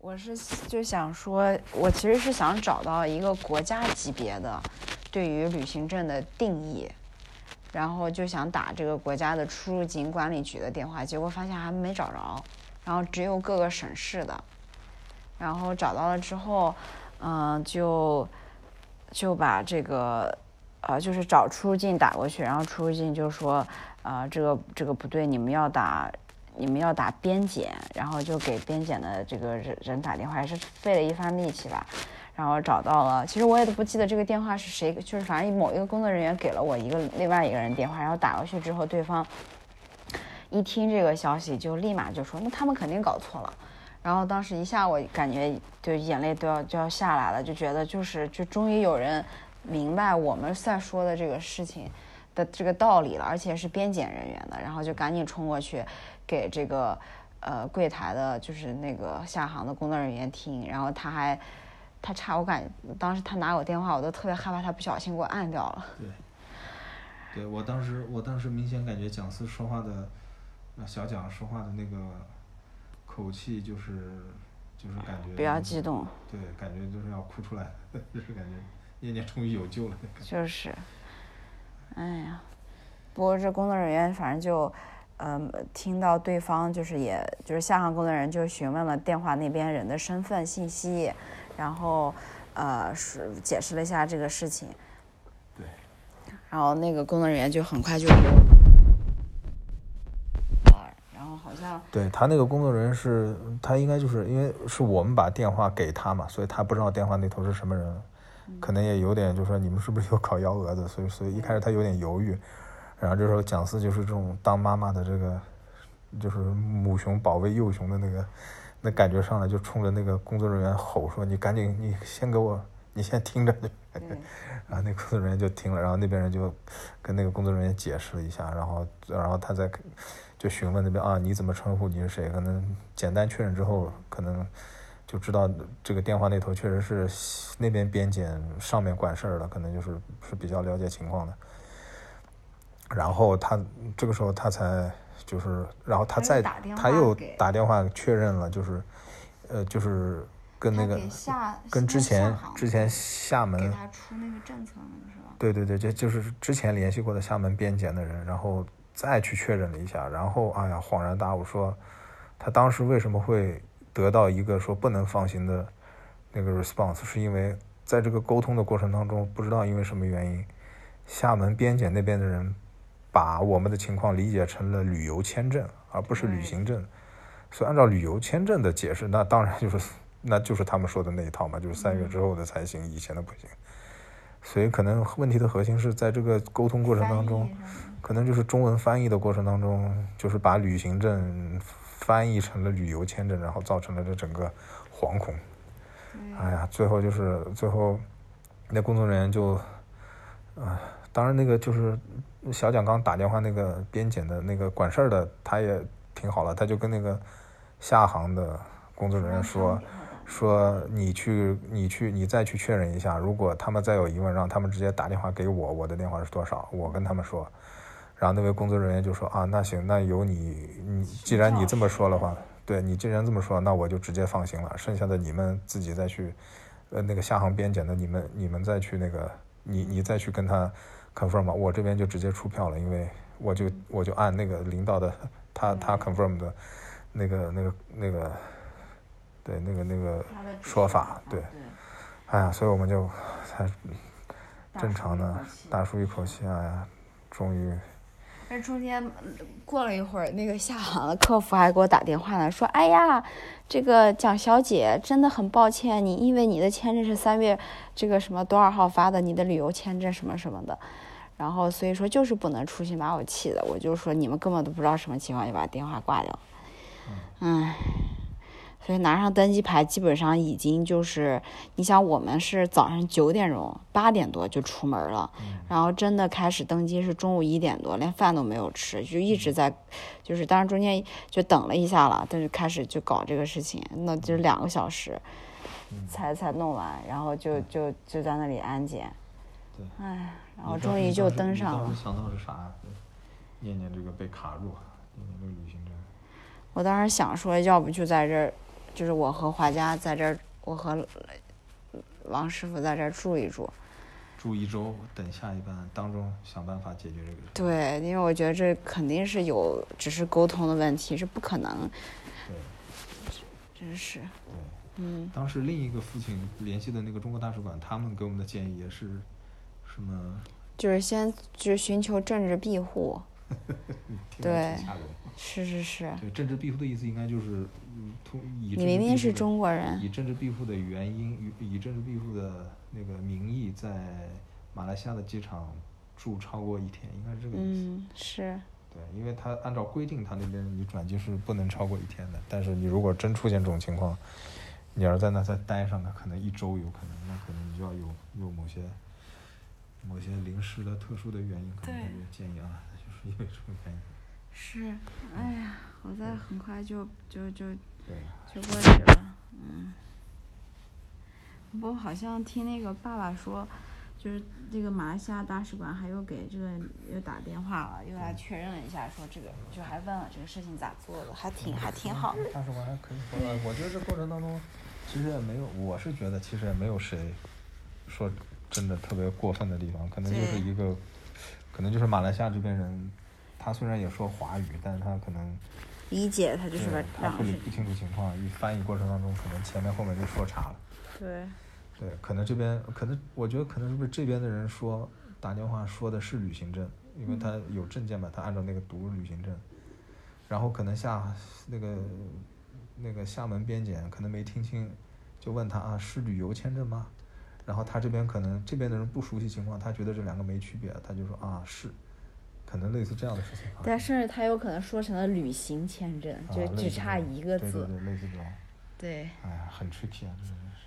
[0.00, 0.36] 我是
[0.68, 4.60] 就想说，我其实是想找到一个国家级别的
[5.10, 6.88] 对于旅行证的定义，
[7.72, 12.42] 然后就想打这个国家的出入境管理局的电话，结果发现还没找着，
[12.84, 14.44] 然后只有各个省市的，
[15.38, 16.74] 然后找到了之后，
[17.20, 18.26] 嗯、就
[19.10, 20.36] 就把这个
[20.80, 23.66] 呃，就是找出入境打过去，然后出入境就说，
[24.02, 26.10] 呃，这个这个不对，你们要打
[26.56, 31.86] 你们要打边检，然后就给边检的这个人人打电话，也是费了一番力气吧。
[32.40, 39.24] 然后找到了，其实我也都不记得这个电话是谁，就是反正某一个工作人员给了我一个另外一个人电话，然后打过去之后，对方
[40.48, 43.52] 一听这个消息就立马就说，那他们肯定搞错了。
[44.02, 49.22] 然后当时一下我感觉就眼泪都要就要下来了，就觉得就是就终于有人
[49.62, 51.90] 明白我们在说的这个事情
[52.34, 55.84] 的这个道理了，而且是边检人员的，然后就赶紧冲过去
[56.26, 56.98] 给这个
[57.40, 61.38] 呃柜台的，就是那个下航的工作人员听，然后他还
[62.02, 65.86] 他差我感当时他拿我电话，我都特别害怕他不小心给我按掉了。
[65.98, 66.08] 对，
[67.34, 70.08] 对我当时我当时明显感觉蒋思说话的，
[70.78, 71.96] 呃小蒋说话的那个
[73.06, 74.22] 口气就是
[74.78, 77.70] 就是感觉比较激动，对，感觉就是要哭出来，
[78.14, 78.50] 就是感觉
[79.00, 80.24] 念念终于有救了那个。
[80.24, 80.74] 就是，
[81.96, 82.40] 哎呀，
[83.12, 84.72] 不过这工作人员反正就，
[85.18, 91.12] 嗯，听到对方就是也就是下航工作人员就询问了电话那边人的身份信息，
[91.60, 92.14] 然后
[92.54, 94.66] 呃是解释了一下这个事情，
[95.54, 95.66] 对，
[96.48, 98.32] 然后那个工作人员就很快就给我，
[101.14, 108.02] 然后好像对他那个工作人员是，他应该就是因为是我们把电话给他嘛，所以他不知道电话那头是什么人，
[108.58, 112.38] 可能也有点就是说你们是不是有搞幺蛾子，所以所以一开始他有点犹豫，
[112.98, 115.38] 然后这时候蒋思就是这种当妈妈的这个，
[116.18, 118.24] 就是母熊保卫幼熊的那个
[118.80, 122.60] 那感觉上来，就冲着那个工作人员吼说：“你赶紧，你先给我，
[122.94, 123.52] 你先听着。
[123.92, 124.08] ”对
[124.68, 126.54] 然后那个工作人员就听了，然后那边人就
[127.02, 129.68] 跟那个工作人员解释了一下，然后然后他再
[130.38, 132.30] 就询问那边啊你怎么称呼你是谁？
[132.30, 134.46] 可能简单确认之后，可能
[135.06, 135.50] 就知道
[135.82, 141.34] 这个电话那头确实是那边边检上面管事儿的，可能就是是比较了解情况的。
[142.94, 143.60] 然后他
[143.96, 144.90] 这个时候他才
[145.30, 146.42] 就是，然后他再
[146.76, 148.82] 他又打电话确认了，就是
[149.48, 150.26] 呃就是
[150.58, 150.98] 跟那个
[151.70, 155.32] 跟之前之前厦门给他出那个政策那个是吧？
[155.38, 161.72] 对对对，就就是之前联系过的厦门边检的人，然后再去确认了一下，然后哎呀恍然大悟说，
[162.36, 163.62] 他当时为什么会
[163.92, 165.64] 得到一个说不能放行的
[166.32, 170.44] 那个 response，是因为在这个沟通的过程当中，不知道因为什么原因，
[171.06, 172.52] 厦门边检那边的人
[173.12, 176.84] 把我们的情况理解成了旅游签证，而不是旅行证。
[177.50, 179.90] 所以按照旅游签证的解释，那当然就是
[180.22, 183.48] 那就是他们说的那一套嘛，就是三月之后的才行，以前的不行。
[184.42, 187.50] 所以可能问题的核心是在这个沟通过程当中，
[188.00, 194.50] 可能就是中文翻译的过程当中，就是把旅行证翻译成了旅游签证，然后造成了这整个
[194.94, 195.34] 惶恐。
[196.38, 198.00] 哎呀，最后就是最后
[198.70, 199.60] 那工作人员就，
[200.54, 200.80] 啊，
[201.12, 201.98] 当然那个就是
[202.52, 205.80] 小蒋刚打电话那个边检的那个管事儿的，他也
[206.14, 207.20] 挺好了，他就跟那个
[207.78, 208.58] 下航的
[208.94, 209.80] 工作人员说。
[210.26, 213.18] 说你去，你去，你再去确认一下。
[213.18, 216.68] 如果他们再有疑问，让他们直接打电话给我，我的电话是多少？
[216.70, 217.44] 我跟他们说。
[218.14, 224.72] 然后那位工作人员就说啊，那行，那由你，你既然你这么说的话，对你既然这么说，那我就直接放心了。
[224.78, 226.32] 剩下的你们自己再去，
[226.90, 229.28] 呃，那个下航边检的，你们你们再去那个，
[229.64, 230.70] 你你再去跟他
[231.14, 231.52] confirm 吧。
[231.52, 233.08] 我这边就直接出票了，因为
[233.38, 235.14] 我就我就按那个领导的
[235.52, 236.54] 他他 confirm 的，
[237.12, 238.32] 那个那个那个。
[239.42, 240.22] 对那个那个
[240.60, 241.42] 说法，对，
[242.26, 243.08] 哎呀，所以我们就
[243.46, 243.66] 才
[244.78, 245.34] 正常的
[245.70, 246.86] 大舒一口气，哎呀，
[247.30, 247.74] 终于。
[248.52, 249.00] 那中间
[249.64, 253.22] 过了一会儿，那个下航的客服还给我打电话呢，说：“哎呀，
[253.68, 257.56] 这个蒋小姐真的很抱歉，你因为你的签证是三月
[257.94, 260.76] 这个什么多少号发的，你的旅游签证什么什么的，
[261.36, 266.38] 然后所以说就是不能出去，把我气的，我就说你们根本都不知道什么情况，就把电话挂掉。
[267.38, 267.72] 嗯。
[268.86, 271.40] 所以拿上登机牌，基本上已经就是，
[271.76, 275.30] 你想我们是早上九点钟、八点多就出门了，
[275.68, 279.72] 然后真的开始登机是中午一点多，连饭都没有吃，就一直在，
[280.22, 285.20] 就是当然中间就等了一下了，但是开始就搞这个事情，那就两个小时，
[286.08, 289.12] 才才弄完，然后就就就在那里安检，
[289.76, 291.94] 对，哎，然后终于就登上了。
[291.94, 292.72] 想到是啥？
[293.60, 294.74] 念念这个被卡住，
[295.14, 295.92] 念念这个旅行证。
[296.72, 298.52] 我当时想说，要不就在这儿。
[299.00, 301.08] 就是我和华佳在这儿，我和
[302.24, 303.66] 王师傅在这儿住一住，
[304.36, 307.38] 住一周，等下一班，当中想办法解决这个。
[307.54, 311.88] 对，因为我觉得这肯定是有，只是沟通的问题，是不可能。
[312.46, 312.54] 对。
[313.80, 314.18] 真是。
[314.18, 314.26] 对。
[314.96, 315.30] 嗯。
[315.34, 319.18] 当时另一个父亲联系的那个中国大使馆，他们给我们的建议也是
[319.86, 320.42] 什么？
[320.76, 323.18] 就是先就是寻求政治庇护。
[324.40, 324.76] 对。
[325.36, 326.12] 是是是。
[326.20, 327.66] 对政治庇护的意思，应该就是。
[328.24, 333.90] 通以你明明是中国人，以政治庇护的原因，以以政治庇护的那个名义，在
[334.74, 335.70] 马来西亚的机场
[336.16, 337.80] 住超过一天，应该是这个意思。
[337.88, 338.60] 嗯，是。
[338.92, 342.40] 对，因为他按照规定，他那边你转机是不能超过一天的。
[342.48, 344.16] 但是你如果真出现这种情况，
[344.94, 348.80] 你要是在那再待上，那可能一周有可能，那可能你就要有有某些
[350.08, 352.89] 某些临时的特殊的原因，可能就建议啊，就是
[353.24, 354.00] 因为什么原因。
[354.52, 354.96] 是，
[355.36, 355.76] 哎呀。
[356.02, 359.92] 好在很快就就就就过去了，嗯。
[361.72, 363.68] 不过好像听那个爸爸说，
[364.18, 364.42] 就是
[364.72, 366.70] 这个马来西亚大使馆还又给这个
[367.12, 372.34] 又打电话了，又来确认了一下，说这个就还问了这个事情咋做的，还挺还挺好。
[372.50, 374.58] 大使馆还可以回来，我觉得这过程当中
[375.06, 377.34] 其实也没有，我是觉得其实也没有谁
[378.08, 378.30] 说
[378.70, 380.96] 真的特别过分的地方，可能就是一个，
[381.72, 383.10] 可能就是马来西亚这边人，
[383.58, 385.58] 他虽然也说华语，但是他可能。
[386.10, 390.76] 理解他就是把他处理不清楚情况，一翻译过程当中可能前面后面就说岔了。
[391.16, 391.46] 对。
[392.00, 399.54] 对，可能这边可能我觉得可能是不是这边的人说打电话说的是旅行证，因为他有证件嘛，他按照那个读旅行证。
[400.48, 401.32] 然后可能下
[401.66, 401.96] 那个
[402.96, 404.90] 那个厦门边检可能没听清，
[405.38, 407.06] 就问他啊是旅游签证吗？
[407.70, 411.88] 然后他这边可能这边的人不熟悉情况，他觉得这两个没区别，他就说啊是。
[412.66, 417.84] 可能类似这样的事情，但甚至他有可能说成了旅行签证，就只差一个字。
[417.84, 418.46] 对对对，类似这种。
[418.98, 419.28] 对。
[419.44, 420.86] 哎呀，很 tricky 啊，这真是。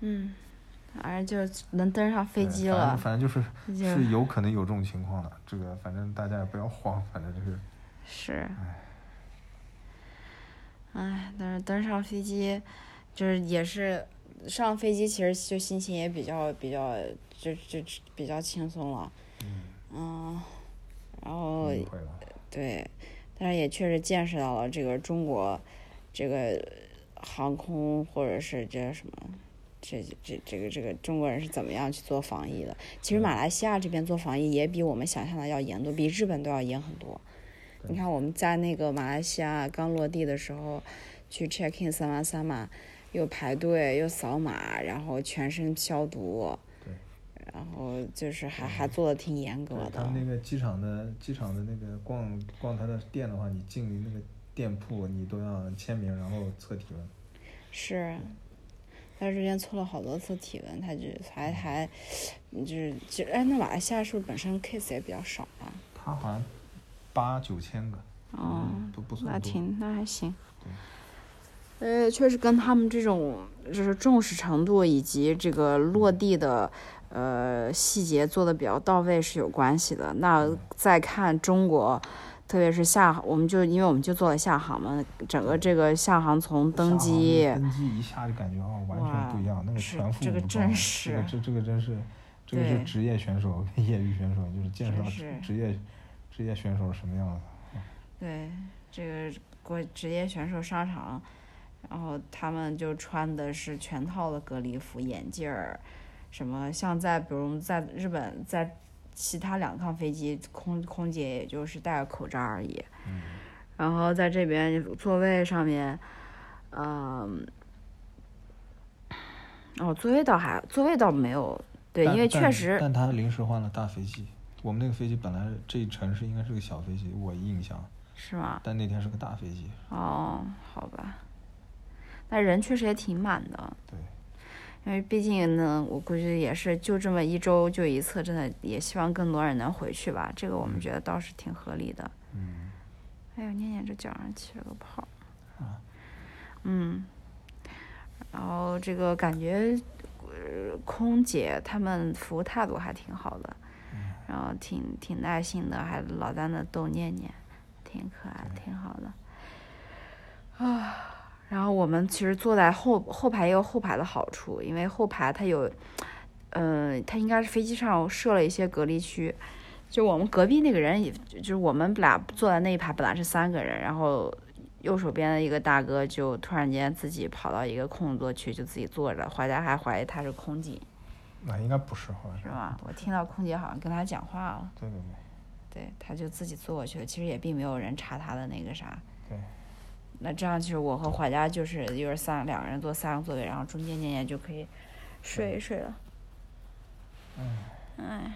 [0.00, 0.34] 嗯，
[0.94, 2.96] 反正就是能登上飞机了。
[2.96, 7.58] 反正就是是有可能有这种情况的，这个反正大家也不要慌，反正就是。
[8.04, 8.48] 是。
[10.94, 12.60] 哎，但是登上飞机，
[13.14, 14.04] 就是也是
[14.48, 16.96] 上飞机，其实就心情也比较比较
[17.38, 17.80] 就就
[18.14, 19.12] 比较轻松了。
[19.42, 19.62] 嗯。
[19.94, 20.40] 嗯，
[21.22, 21.70] 然后
[22.50, 22.82] 对，
[23.38, 25.60] 但是也确实见识到了这个中国
[26.12, 26.66] 这个
[27.14, 29.12] 航空或者是这什么，
[29.82, 32.74] 这这这个这个中国人是怎么样去做防疫的。
[33.02, 37.20] 其实马来西亚这边做防疫也比我们想象的要严多，比日本都要严很多。
[37.88, 40.82] 你看我们在那个马来西亚刚落地的时候，
[41.28, 42.70] 去 check in 三万三嘛，
[43.12, 46.58] 又排队又扫码，然后全身消毒。
[47.52, 49.90] 然后就是还还做的挺严格的。
[49.90, 57.08] 他们那个机场的机场的那个逛逛他的店的话，你进那个店铺你都要签名，然后测体温。
[57.70, 58.16] 是，
[59.18, 61.02] 他之前测了好多次体温，他就
[61.34, 61.86] 还还
[62.52, 65.68] 就是就哎，那马来西亚是不是本身 case 也比较少啊？
[65.94, 66.42] 他好像
[67.12, 67.98] 八九千个。
[68.30, 70.34] 哦，不不算那挺那还行。
[70.62, 70.70] 对。
[71.82, 73.40] 呃，确实跟他们这种
[73.72, 76.70] 就是重视程度以及这个落地的
[77.08, 80.14] 呃细节做的比较到位是有关系的。
[80.18, 82.00] 那再看中国，
[82.46, 91.98] 特别是下，我们就因为我们就做了下航嘛，整个这个下航从登机，登机一下就感觉哦完全不一样，那个全副武装，这个真是，这个这这个真是，
[92.46, 95.04] 这个是职业选手跟业余选手，就是见识到
[95.42, 95.76] 职业
[96.30, 97.78] 职业选手是什么样子。
[98.20, 98.48] 对，
[98.92, 101.20] 这个国职业选手上场，
[101.92, 105.78] 然后他们就穿的是全套的隔离服、眼镜儿，
[106.30, 108.74] 什么像在比如在日本，在
[109.12, 112.82] 其他两趟飞机，空空姐也就是戴个口罩而已。
[113.06, 113.20] 嗯。
[113.76, 115.98] 然后在这边座位上面，
[116.70, 117.46] 嗯，
[119.78, 121.62] 哦，座位倒还座位倒没有，
[121.92, 122.78] 对，因为确实。
[122.80, 124.26] 但他临时换了大飞机，
[124.62, 127.78] 我们那个飞机本来这一程是应该是个小飞机，我印象。
[128.14, 128.58] 是吗？
[128.64, 129.68] 但那天是个大飞机。
[129.90, 131.18] 哦，好吧。
[132.32, 133.76] 那人确实也挺满的。
[133.86, 133.98] 对。
[134.84, 140.32] 因为毕竟呢，我估计也是就这么一周就一次，真的也希望更多人能回去吧。
[140.34, 142.10] 这个我们觉得倒是挺合理的。
[142.34, 142.72] 嗯。
[143.36, 145.06] 哎呦，念念这脚上起了个泡。
[145.60, 145.78] 啊。
[146.64, 147.04] 嗯。
[148.32, 149.78] 然后这个感觉，
[150.84, 153.56] 空姐他们服务态度还挺好的。
[154.26, 157.30] 然后挺挺耐心的，还老在那逗念念，
[157.84, 160.64] 挺可爱，挺好的。
[160.64, 160.96] 啊，
[161.52, 165.70] 然后我们其实坐在后后排也有后排的好处，因为后排它有，
[166.52, 169.34] 嗯，它应该是飞机上设了一些隔离区。
[169.90, 174.32] 就我们隔壁那个人，也就是我们俩坐在那一排本来是三个人，然后
[174.80, 180.80] 右手边的一个大哥就突然间自己跑到一个空座去，就自己坐着，怀家还怀疑他是空姐。
[181.42, 182.78] 那应该不是，好像是吧？
[182.82, 184.70] 我听到空姐好像跟他讲话了。
[184.80, 185.82] 对对对。
[185.82, 187.04] 对，他就自己坐过去了。
[187.04, 188.98] 其实也并没有人查他的那个啥。
[189.28, 189.38] 对。
[190.22, 194.66] 那这样其实我和怀家就是一人三两个人坐三个座位，然后中间念念就可以
[195.22, 195.94] 睡一睡了。
[197.38, 197.58] 嗯。
[197.98, 198.32] 哎。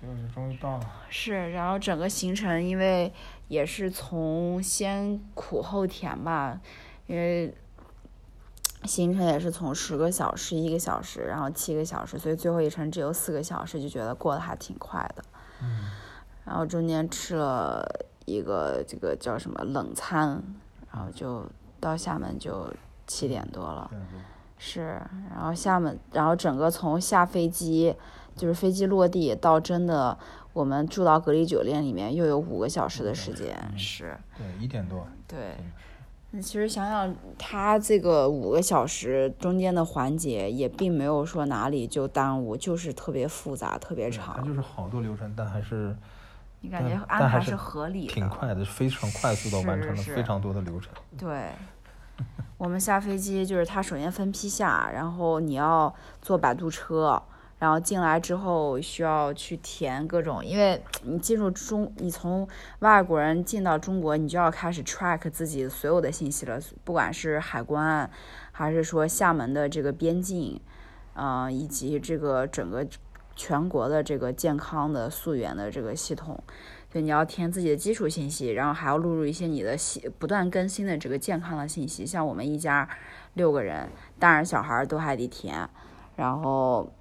[0.00, 0.92] 就是终于到了。
[1.08, 3.12] 是，然后整个行程因为
[3.48, 6.60] 也是从先苦后甜吧，
[7.06, 7.54] 因为。
[8.84, 15.22] 行程也是从十个小时、一个小时，然后七个小时，所以最后一程只有四个小时，就觉得过得还挺快的。
[15.62, 15.90] 嗯。
[16.46, 17.86] 然后中间吃了
[18.24, 20.42] 一个这个叫什么冷餐，
[20.92, 21.44] 然后就
[21.78, 22.72] 到厦门就
[23.06, 23.90] 七点多了。
[24.58, 25.00] 是，
[25.30, 27.94] 然后厦门，然后整个从下飞机，
[28.36, 30.18] 就是飞机落地到真的
[30.52, 33.56] 我们住到隔离酒店里面，又有五个小时的时间。
[33.78, 34.16] 是。
[34.36, 35.06] 对，一点多。
[35.26, 35.56] 对。
[36.32, 44.36] 你其实想想，他这个五个小时中间的环节也并没有说哪里就耽误，就是特别复杂、特别长。
[44.36, 45.96] 它就是好多流程，但还是
[46.60, 50.92] 你感觉安排是合理的，挺快的，非常快速的完成了非常多的流程。
[51.18, 51.50] 对，
[52.58, 57.22] 我们下飞机就是他首先分批下，然后你要坐摆渡车。
[57.58, 62.48] 然后进来之后需要去填各种，因为你进入中，你从
[62.78, 68.10] 外国人进到中国，你就要开始 track 自己所有的信息了，不管是海关，
[68.50, 70.58] 还是说厦门的这个边境，
[71.12, 72.82] 嗯，以及这个整个
[73.40, 76.38] 全国的这个健康的溯源的这个系统，
[76.92, 82.86] 对你要填自己的基础信息，然后还要录入一些你的新不断更新的这个健康的信息，像我们一家
[83.32, 83.88] 六个人，
[84.18, 85.66] 大人小孩都还得填，
[86.16, 86.92] 然后。